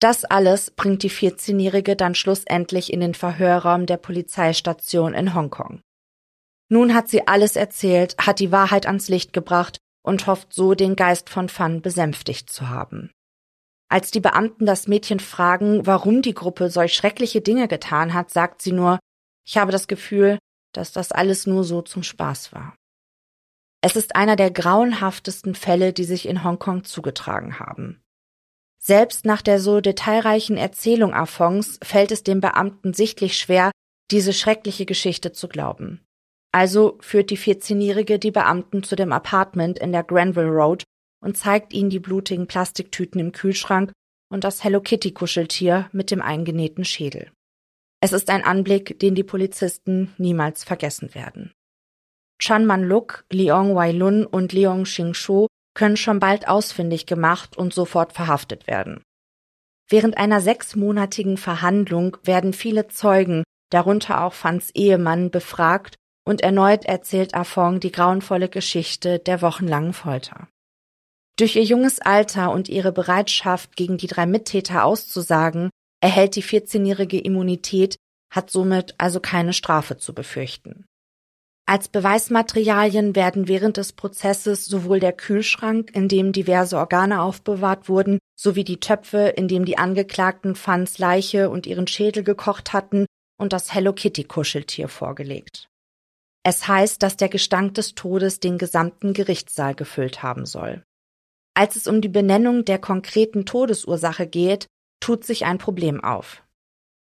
Das 0.00 0.24
alles 0.24 0.70
bringt 0.70 1.02
die 1.02 1.10
14-Jährige 1.10 1.94
dann 1.94 2.14
schlussendlich 2.14 2.92
in 2.92 3.00
den 3.00 3.14
Verhörraum 3.14 3.84
der 3.84 3.98
Polizeistation 3.98 5.12
in 5.12 5.34
Hongkong. 5.34 5.82
Nun 6.72 6.94
hat 6.94 7.08
sie 7.08 7.26
alles 7.26 7.56
erzählt, 7.56 8.16
hat 8.16 8.38
die 8.38 8.52
Wahrheit 8.52 8.86
ans 8.86 9.08
Licht 9.08 9.32
gebracht 9.32 9.78
und 10.02 10.26
hofft 10.26 10.54
so, 10.54 10.74
den 10.74 10.94
Geist 10.94 11.28
von 11.28 11.48
Fan 11.48 11.82
besänftigt 11.82 12.48
zu 12.48 12.68
haben. 12.68 13.10
Als 13.90 14.12
die 14.12 14.20
Beamten 14.20 14.66
das 14.66 14.86
Mädchen 14.86 15.18
fragen, 15.18 15.84
warum 15.84 16.22
die 16.22 16.32
Gruppe 16.32 16.70
solch 16.70 16.94
schreckliche 16.94 17.40
Dinge 17.40 17.66
getan 17.66 18.14
hat, 18.14 18.30
sagt 18.30 18.62
sie 18.62 18.70
nur, 18.70 19.00
ich 19.44 19.58
habe 19.58 19.72
das 19.72 19.88
Gefühl, 19.88 20.38
dass 20.72 20.92
das 20.92 21.10
alles 21.10 21.46
nur 21.48 21.64
so 21.64 21.82
zum 21.82 22.04
Spaß 22.04 22.52
war. 22.52 22.76
Es 23.82 23.96
ist 23.96 24.14
einer 24.14 24.36
der 24.36 24.52
grauenhaftesten 24.52 25.56
Fälle, 25.56 25.92
die 25.92 26.04
sich 26.04 26.28
in 26.28 26.44
Hongkong 26.44 26.84
zugetragen 26.84 27.58
haben. 27.58 28.00
Selbst 28.78 29.24
nach 29.24 29.42
der 29.42 29.58
so 29.58 29.80
detailreichen 29.80 30.56
Erzählung 30.56 31.12
Afongs 31.12 31.80
fällt 31.82 32.12
es 32.12 32.22
dem 32.22 32.40
Beamten 32.40 32.94
sichtlich 32.94 33.36
schwer, 33.36 33.72
diese 34.12 34.32
schreckliche 34.32 34.86
Geschichte 34.86 35.32
zu 35.32 35.48
glauben. 35.48 36.00
Also 36.52 36.98
führt 37.00 37.30
die 37.30 37.38
14-Jährige 37.38 38.18
die 38.18 38.32
Beamten 38.32 38.82
zu 38.82 38.96
dem 38.96 39.12
Apartment 39.12 39.78
in 39.78 39.92
der 39.92 40.02
Granville 40.02 40.50
Road 40.50 40.84
und 41.22 41.36
zeigt 41.36 41.72
ihnen 41.72 41.90
die 41.90 42.00
blutigen 42.00 42.46
Plastiktüten 42.46 43.20
im 43.20 43.32
Kühlschrank 43.32 43.92
und 44.32 44.44
das 44.44 44.64
Hello 44.64 44.80
Kitty 44.80 45.12
Kuscheltier 45.12 45.88
mit 45.92 46.10
dem 46.10 46.22
eingenähten 46.22 46.84
Schädel. 46.84 47.30
Es 48.00 48.12
ist 48.12 48.30
ein 48.30 48.44
Anblick, 48.44 48.98
den 48.98 49.14
die 49.14 49.24
Polizisten 49.24 50.14
niemals 50.18 50.64
vergessen 50.64 51.14
werden. 51.14 51.52
Chan 52.40 52.64
Man-luk, 52.64 53.24
Leong 53.30 53.74
Wai-lun 53.74 54.24
und 54.24 54.52
Leong 54.52 54.84
Xing-shu 54.84 55.46
können 55.74 55.98
schon 55.98 56.18
bald 56.18 56.48
ausfindig 56.48 57.06
gemacht 57.06 57.56
und 57.56 57.74
sofort 57.74 58.12
verhaftet 58.12 58.66
werden. 58.66 59.02
Während 59.88 60.16
einer 60.16 60.40
sechsmonatigen 60.40 61.36
Verhandlung 61.36 62.16
werden 62.22 62.52
viele 62.54 62.88
Zeugen, 62.88 63.44
darunter 63.70 64.24
auch 64.24 64.32
Fans 64.32 64.70
Ehemann, 64.70 65.30
befragt 65.30 65.96
und 66.30 66.42
erneut 66.42 66.84
erzählt 66.84 67.34
Afong 67.34 67.80
die 67.80 67.90
grauenvolle 67.90 68.48
Geschichte 68.48 69.18
der 69.18 69.42
wochenlangen 69.42 69.92
Folter. 69.92 70.48
Durch 71.36 71.56
ihr 71.56 71.64
junges 71.64 72.00
Alter 72.00 72.52
und 72.52 72.68
ihre 72.68 72.92
Bereitschaft, 72.92 73.74
gegen 73.74 73.98
die 73.98 74.06
drei 74.06 74.26
Mittäter 74.26 74.84
auszusagen, 74.84 75.70
erhält 76.00 76.36
die 76.36 76.44
14-jährige 76.44 77.18
Immunität, 77.18 77.96
hat 78.32 78.50
somit 78.50 78.94
also 78.98 79.18
keine 79.18 79.52
Strafe 79.52 79.96
zu 79.96 80.14
befürchten. 80.14 80.84
Als 81.66 81.88
Beweismaterialien 81.88 83.16
werden 83.16 83.48
während 83.48 83.76
des 83.76 83.92
Prozesses 83.92 84.66
sowohl 84.66 85.00
der 85.00 85.12
Kühlschrank, 85.12 85.90
in 85.94 86.08
dem 86.08 86.32
diverse 86.32 86.76
Organe 86.76 87.22
aufbewahrt 87.22 87.88
wurden, 87.88 88.18
sowie 88.38 88.64
die 88.64 88.80
Töpfe, 88.80 89.28
in 89.36 89.48
dem 89.48 89.64
die 89.64 89.78
Angeklagten 89.78 90.54
Fans 90.54 90.98
Leiche 90.98 91.50
und 91.50 91.66
ihren 91.66 91.86
Schädel 91.86 92.22
gekocht 92.22 92.72
hatten, 92.72 93.06
und 93.36 93.52
das 93.52 93.74
Hello 93.74 93.92
Kitty 93.92 94.24
Kuscheltier 94.24 94.88
vorgelegt. 94.88 95.69
Es 96.42 96.66
heißt, 96.66 97.02
dass 97.02 97.16
der 97.16 97.28
Gestank 97.28 97.74
des 97.74 97.94
Todes 97.94 98.40
den 98.40 98.56
gesamten 98.58 99.12
Gerichtssaal 99.12 99.74
gefüllt 99.74 100.22
haben 100.22 100.46
soll. 100.46 100.82
Als 101.54 101.76
es 101.76 101.86
um 101.86 102.00
die 102.00 102.08
Benennung 102.08 102.64
der 102.64 102.78
konkreten 102.78 103.44
Todesursache 103.44 104.26
geht, 104.26 104.66
tut 105.00 105.24
sich 105.24 105.44
ein 105.44 105.58
Problem 105.58 106.02
auf. 106.02 106.42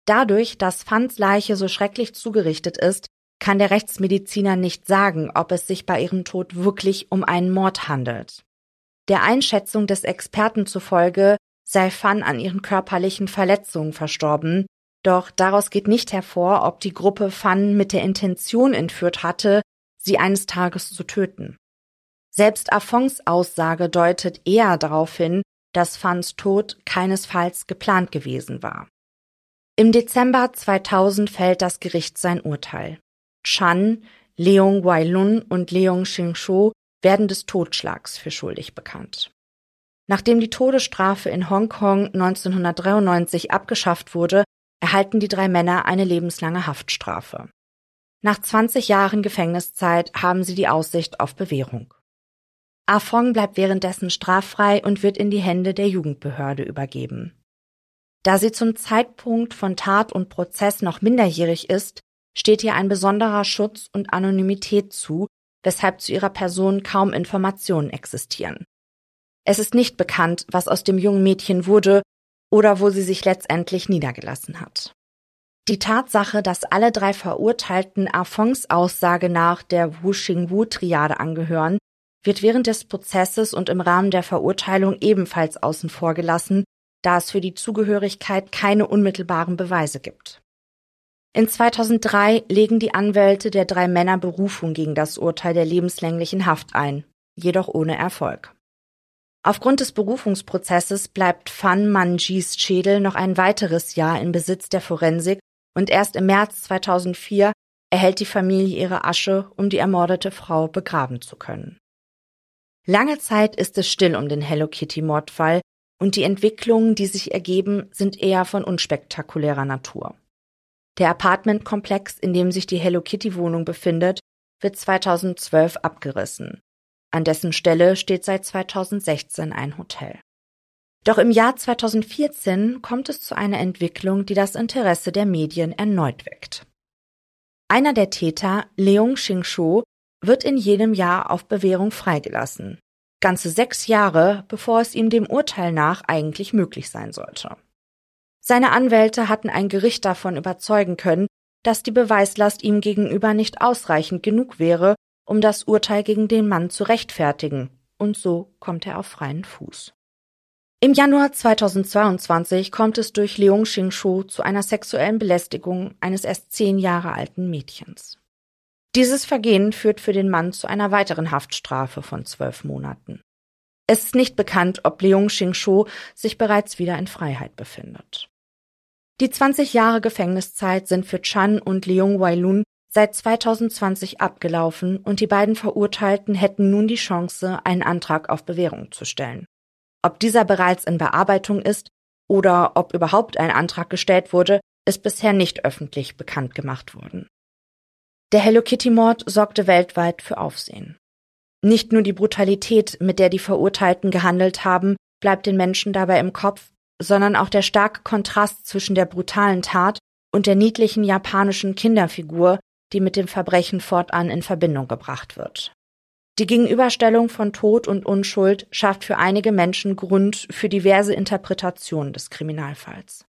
Dadurch, 0.06 0.58
dass 0.58 0.82
Fans 0.82 1.18
Leiche 1.18 1.54
so 1.56 1.68
schrecklich 1.68 2.14
zugerichtet 2.14 2.76
ist, 2.76 3.06
kann 3.38 3.58
der 3.58 3.70
Rechtsmediziner 3.70 4.56
nicht 4.56 4.86
sagen, 4.86 5.30
ob 5.34 5.52
es 5.52 5.66
sich 5.66 5.86
bei 5.86 6.02
ihrem 6.02 6.24
Tod 6.24 6.56
wirklich 6.56 7.10
um 7.12 7.24
einen 7.24 7.50
Mord 7.50 7.88
handelt. 7.88 8.42
Der 9.08 9.22
Einschätzung 9.22 9.86
des 9.86 10.04
Experten 10.04 10.66
zufolge 10.66 11.36
sei 11.64 11.90
Fan 11.90 12.22
an 12.22 12.40
ihren 12.40 12.62
körperlichen 12.62 13.28
Verletzungen 13.28 13.92
verstorben, 13.92 14.66
doch 15.02 15.30
daraus 15.30 15.70
geht 15.70 15.88
nicht 15.88 16.12
hervor, 16.12 16.64
ob 16.64 16.80
die 16.80 16.92
Gruppe 16.92 17.30
Fan 17.30 17.76
mit 17.76 17.92
der 17.92 18.02
Intention 18.02 18.74
entführt 18.74 19.22
hatte, 19.22 19.62
sie 19.98 20.18
eines 20.18 20.46
Tages 20.46 20.90
zu 20.90 21.04
töten. 21.04 21.56
Selbst 22.30 22.72
Afons 22.72 23.26
Aussage 23.26 23.88
deutet 23.88 24.40
eher 24.44 24.76
darauf 24.78 25.16
hin, 25.16 25.42
dass 25.72 25.96
Fans 25.96 26.36
Tod 26.36 26.78
keinesfalls 26.84 27.66
geplant 27.66 28.12
gewesen 28.12 28.62
war. 28.62 28.88
Im 29.76 29.92
Dezember 29.92 30.52
2000 30.52 31.30
fällt 31.30 31.62
das 31.62 31.80
Gericht 31.80 32.18
sein 32.18 32.40
Urteil. 32.40 32.98
Chan, 33.44 34.04
Leong 34.36 34.84
Wai-lun 34.84 35.42
und 35.42 35.70
Leong 35.70 36.04
Xing-shu 36.04 36.72
werden 37.02 37.28
des 37.28 37.46
Totschlags 37.46 38.18
für 38.18 38.30
schuldig 38.30 38.74
bekannt. 38.74 39.30
Nachdem 40.06 40.40
die 40.40 40.50
Todesstrafe 40.50 41.30
in 41.30 41.48
Hongkong 41.48 42.06
1993 42.06 43.52
abgeschafft 43.52 44.14
wurde, 44.14 44.44
erhalten 44.80 45.20
die 45.20 45.28
drei 45.28 45.48
Männer 45.48 45.84
eine 45.84 46.04
lebenslange 46.04 46.66
Haftstrafe. 46.66 47.50
Nach 48.22 48.40
20 48.40 48.88
Jahren 48.88 49.22
Gefängniszeit 49.22 50.12
haben 50.14 50.44
sie 50.44 50.54
die 50.54 50.68
Aussicht 50.68 51.20
auf 51.20 51.34
Bewährung. 51.36 51.94
Afong 52.86 53.32
bleibt 53.32 53.56
währenddessen 53.56 54.10
straffrei 54.10 54.82
und 54.84 55.02
wird 55.02 55.16
in 55.16 55.30
die 55.30 55.38
Hände 55.38 55.74
der 55.74 55.88
Jugendbehörde 55.88 56.62
übergeben. 56.62 57.34
Da 58.22 58.36
sie 58.36 58.52
zum 58.52 58.76
Zeitpunkt 58.76 59.54
von 59.54 59.76
Tat 59.76 60.12
und 60.12 60.28
Prozess 60.28 60.82
noch 60.82 61.00
minderjährig 61.00 61.70
ist, 61.70 62.00
steht 62.36 62.62
ihr 62.62 62.74
ein 62.74 62.88
besonderer 62.88 63.44
Schutz 63.44 63.88
und 63.94 64.12
Anonymität 64.12 64.92
zu, 64.92 65.26
weshalb 65.62 66.00
zu 66.00 66.12
ihrer 66.12 66.30
Person 66.30 66.82
kaum 66.82 67.12
Informationen 67.12 67.90
existieren. 67.90 68.64
Es 69.46 69.58
ist 69.58 69.74
nicht 69.74 69.96
bekannt, 69.96 70.46
was 70.50 70.68
aus 70.68 70.84
dem 70.84 70.98
jungen 70.98 71.22
Mädchen 71.22 71.66
wurde 71.66 72.02
oder 72.50 72.80
wo 72.80 72.90
sie 72.90 73.02
sich 73.02 73.24
letztendlich 73.24 73.88
niedergelassen 73.88 74.60
hat. 74.60 74.94
Die 75.68 75.78
Tatsache, 75.78 76.42
dass 76.42 76.64
alle 76.64 76.90
drei 76.90 77.12
Verurteilten 77.12 78.12
Afongs 78.12 78.68
Aussage 78.70 79.28
nach 79.28 79.62
der 79.62 80.02
Wu-Xing-Wu-Triade 80.02 81.20
angehören, 81.20 81.78
wird 82.24 82.42
während 82.42 82.66
des 82.66 82.84
Prozesses 82.84 83.54
und 83.54 83.68
im 83.68 83.80
Rahmen 83.80 84.10
der 84.10 84.22
Verurteilung 84.22 84.96
ebenfalls 85.00 85.62
außen 85.62 85.88
vor 85.88 86.14
gelassen, 86.14 86.64
da 87.02 87.18
es 87.18 87.30
für 87.30 87.40
die 87.40 87.54
Zugehörigkeit 87.54 88.52
keine 88.52 88.86
unmittelbaren 88.86 89.56
Beweise 89.56 90.00
gibt. 90.00 90.42
In 91.32 91.48
2003 91.48 92.44
legen 92.48 92.80
die 92.80 92.92
Anwälte 92.92 93.50
der 93.50 93.64
drei 93.64 93.86
Männer 93.86 94.18
Berufung 94.18 94.74
gegen 94.74 94.94
das 94.94 95.16
Urteil 95.16 95.54
der 95.54 95.64
lebenslänglichen 95.64 96.44
Haft 96.44 96.74
ein, 96.74 97.04
jedoch 97.36 97.68
ohne 97.68 97.96
Erfolg. 97.96 98.54
Aufgrund 99.42 99.80
des 99.80 99.92
Berufungsprozesses 99.92 101.08
bleibt 101.08 101.48
Fan 101.48 101.90
Manjis 101.90 102.58
Schädel 102.58 103.00
noch 103.00 103.14
ein 103.14 103.38
weiteres 103.38 103.94
Jahr 103.94 104.20
in 104.20 104.32
Besitz 104.32 104.68
der 104.68 104.82
Forensik 104.82 105.40
und 105.74 105.88
erst 105.88 106.16
im 106.16 106.26
März 106.26 106.62
2004 106.62 107.52
erhält 107.90 108.20
die 108.20 108.26
Familie 108.26 108.76
ihre 108.76 109.04
Asche, 109.04 109.50
um 109.56 109.70
die 109.70 109.78
ermordete 109.78 110.30
Frau 110.30 110.68
begraben 110.68 111.22
zu 111.22 111.36
können. 111.36 111.78
Lange 112.86 113.18
Zeit 113.18 113.56
ist 113.56 113.78
es 113.78 113.90
still 113.90 114.14
um 114.14 114.28
den 114.28 114.42
Hello 114.42 114.68
Kitty 114.68 115.00
Mordfall 115.00 115.60
und 116.00 116.16
die 116.16 116.22
Entwicklungen, 116.22 116.94
die 116.94 117.06
sich 117.06 117.32
ergeben, 117.32 117.88
sind 117.92 118.22
eher 118.22 118.44
von 118.44 118.62
unspektakulärer 118.62 119.64
Natur. 119.64 120.16
Der 120.98 121.10
Apartmentkomplex, 121.10 122.18
in 122.18 122.34
dem 122.34 122.52
sich 122.52 122.66
die 122.66 122.78
Hello 122.78 123.00
Kitty 123.00 123.34
Wohnung 123.34 123.64
befindet, 123.64 124.20
wird 124.60 124.76
2012 124.76 125.78
abgerissen. 125.78 126.60
An 127.10 127.24
dessen 127.24 127.52
Stelle 127.52 127.96
steht 127.96 128.24
seit 128.24 128.44
2016 128.44 129.52
ein 129.52 129.78
Hotel. 129.78 130.18
Doch 131.04 131.18
im 131.18 131.30
Jahr 131.30 131.56
2014 131.56 132.82
kommt 132.82 133.08
es 133.08 133.20
zu 133.20 133.34
einer 133.34 133.58
Entwicklung, 133.58 134.26
die 134.26 134.34
das 134.34 134.54
Interesse 134.54 135.12
der 135.12 135.26
Medien 135.26 135.72
erneut 135.72 136.26
weckt. 136.26 136.66
Einer 137.68 137.92
der 137.94 138.10
Täter, 138.10 138.66
Leung 138.76 139.14
Xing-shu, 139.14 139.82
wird 140.22 140.44
in 140.44 140.56
jenem 140.56 140.92
Jahr 140.92 141.30
auf 141.30 141.46
Bewährung 141.46 141.90
freigelassen. 141.90 142.78
Ganze 143.20 143.50
sechs 143.50 143.86
Jahre, 143.86 144.44
bevor 144.48 144.80
es 144.80 144.94
ihm 144.94 145.10
dem 145.10 145.26
Urteil 145.26 145.72
nach 145.72 146.02
eigentlich 146.06 146.52
möglich 146.52 146.90
sein 146.90 147.12
sollte. 147.12 147.56
Seine 148.40 148.72
Anwälte 148.72 149.28
hatten 149.28 149.50
ein 149.50 149.68
Gericht 149.68 150.04
davon 150.04 150.36
überzeugen 150.36 150.96
können, 150.96 151.26
dass 151.62 151.82
die 151.82 151.90
Beweislast 151.90 152.62
ihm 152.62 152.80
gegenüber 152.80 153.34
nicht 153.34 153.60
ausreichend 153.60 154.22
genug 154.22 154.58
wäre, 154.58 154.94
um 155.30 155.40
das 155.40 155.62
Urteil 155.62 156.02
gegen 156.02 156.26
den 156.26 156.48
Mann 156.48 156.70
zu 156.70 156.82
rechtfertigen, 156.82 157.70
und 157.98 158.16
so 158.16 158.52
kommt 158.58 158.84
er 158.84 158.98
auf 158.98 159.06
freien 159.06 159.44
Fuß. 159.44 159.94
Im 160.80 160.92
Januar 160.92 161.30
2022 161.30 162.72
kommt 162.72 162.98
es 162.98 163.12
durch 163.12 163.38
Leung 163.38 163.62
Xing-shu 163.62 164.24
zu 164.24 164.42
einer 164.42 164.64
sexuellen 164.64 165.20
Belästigung 165.20 165.94
eines 166.00 166.24
erst 166.24 166.52
zehn 166.52 166.80
Jahre 166.80 167.12
alten 167.12 167.48
Mädchens. 167.48 168.18
Dieses 168.96 169.24
Vergehen 169.24 169.72
führt 169.72 170.00
für 170.00 170.12
den 170.12 170.30
Mann 170.30 170.52
zu 170.52 170.66
einer 170.66 170.90
weiteren 170.90 171.30
Haftstrafe 171.30 172.02
von 172.02 172.26
zwölf 172.26 172.64
Monaten. 172.64 173.20
Es 173.86 174.02
ist 174.02 174.16
nicht 174.16 174.34
bekannt, 174.34 174.80
ob 174.82 175.00
Leung 175.00 175.28
Xing-shu 175.28 175.84
sich 176.12 176.38
bereits 176.38 176.80
wieder 176.80 176.98
in 176.98 177.06
Freiheit 177.06 177.54
befindet. 177.54 178.28
Die 179.20 179.30
20 179.30 179.74
Jahre 179.74 180.00
Gefängniszeit 180.00 180.88
sind 180.88 181.06
für 181.06 181.22
Chan 181.22 181.60
und 181.60 181.86
Leung 181.86 182.18
Wai-lun 182.18 182.64
seit 182.92 183.14
2020 183.14 184.20
abgelaufen 184.20 184.98
und 184.98 185.20
die 185.20 185.26
beiden 185.26 185.54
Verurteilten 185.54 186.34
hätten 186.34 186.70
nun 186.70 186.88
die 186.88 186.96
Chance, 186.96 187.60
einen 187.64 187.82
Antrag 187.82 188.28
auf 188.28 188.44
Bewährung 188.44 188.90
zu 188.92 189.04
stellen. 189.04 189.46
Ob 190.02 190.18
dieser 190.18 190.44
bereits 190.44 190.84
in 190.84 190.98
Bearbeitung 190.98 191.60
ist 191.62 191.88
oder 192.28 192.72
ob 192.74 192.94
überhaupt 192.94 193.38
ein 193.38 193.50
Antrag 193.50 193.90
gestellt 193.90 194.32
wurde, 194.32 194.60
ist 194.86 195.02
bisher 195.02 195.32
nicht 195.32 195.64
öffentlich 195.64 196.16
bekannt 196.16 196.54
gemacht 196.54 196.94
worden. 196.94 197.28
Der 198.32 198.40
Hello 198.40 198.62
Kitty 198.62 198.90
Mord 198.90 199.24
sorgte 199.26 199.66
weltweit 199.66 200.22
für 200.22 200.38
Aufsehen. 200.38 200.96
Nicht 201.62 201.92
nur 201.92 202.02
die 202.02 202.12
Brutalität, 202.12 202.98
mit 203.00 203.18
der 203.18 203.28
die 203.28 203.38
Verurteilten 203.38 204.10
gehandelt 204.10 204.64
haben, 204.64 204.96
bleibt 205.20 205.46
den 205.46 205.56
Menschen 205.56 205.92
dabei 205.92 206.18
im 206.18 206.32
Kopf, 206.32 206.70
sondern 207.02 207.36
auch 207.36 207.50
der 207.50 207.62
starke 207.62 208.02
Kontrast 208.02 208.66
zwischen 208.66 208.94
der 208.94 209.04
brutalen 209.04 209.62
Tat 209.62 209.98
und 210.32 210.46
der 210.46 210.54
niedlichen 210.54 211.04
japanischen 211.04 211.74
Kinderfigur, 211.74 212.58
die 212.92 213.00
mit 213.00 213.16
dem 213.16 213.28
Verbrechen 213.28 213.80
fortan 213.80 214.30
in 214.30 214.42
Verbindung 214.42 214.88
gebracht 214.88 215.36
wird. 215.36 215.72
Die 216.38 216.46
Gegenüberstellung 216.46 217.28
von 217.28 217.52
Tod 217.52 217.86
und 217.86 218.06
Unschuld 218.06 218.66
schafft 218.70 219.04
für 219.04 219.18
einige 219.18 219.52
Menschen 219.52 219.96
Grund 219.96 220.48
für 220.50 220.68
diverse 220.68 221.12
Interpretationen 221.12 222.12
des 222.12 222.30
Kriminalfalls. 222.30 223.26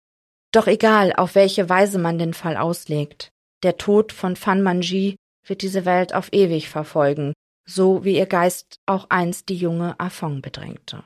Doch 0.53 0.67
egal, 0.67 1.13
auf 1.13 1.35
welche 1.35 1.69
Weise 1.69 1.99
man 1.99 2.17
den 2.17 2.33
Fall 2.33 2.57
auslegt, 2.57 3.29
der 3.63 3.77
Tod 3.77 4.11
von 4.11 4.35
Fan 4.35 4.61
Manji 4.61 5.15
wird 5.45 5.61
diese 5.61 5.85
Welt 5.85 6.13
auf 6.13 6.31
ewig 6.31 6.69
verfolgen, 6.69 7.33
so 7.67 8.03
wie 8.03 8.17
ihr 8.17 8.25
Geist 8.25 8.79
auch 8.85 9.07
einst 9.09 9.49
die 9.49 9.55
junge 9.55 9.99
Afong 9.99 10.41
bedrängte. 10.41 11.03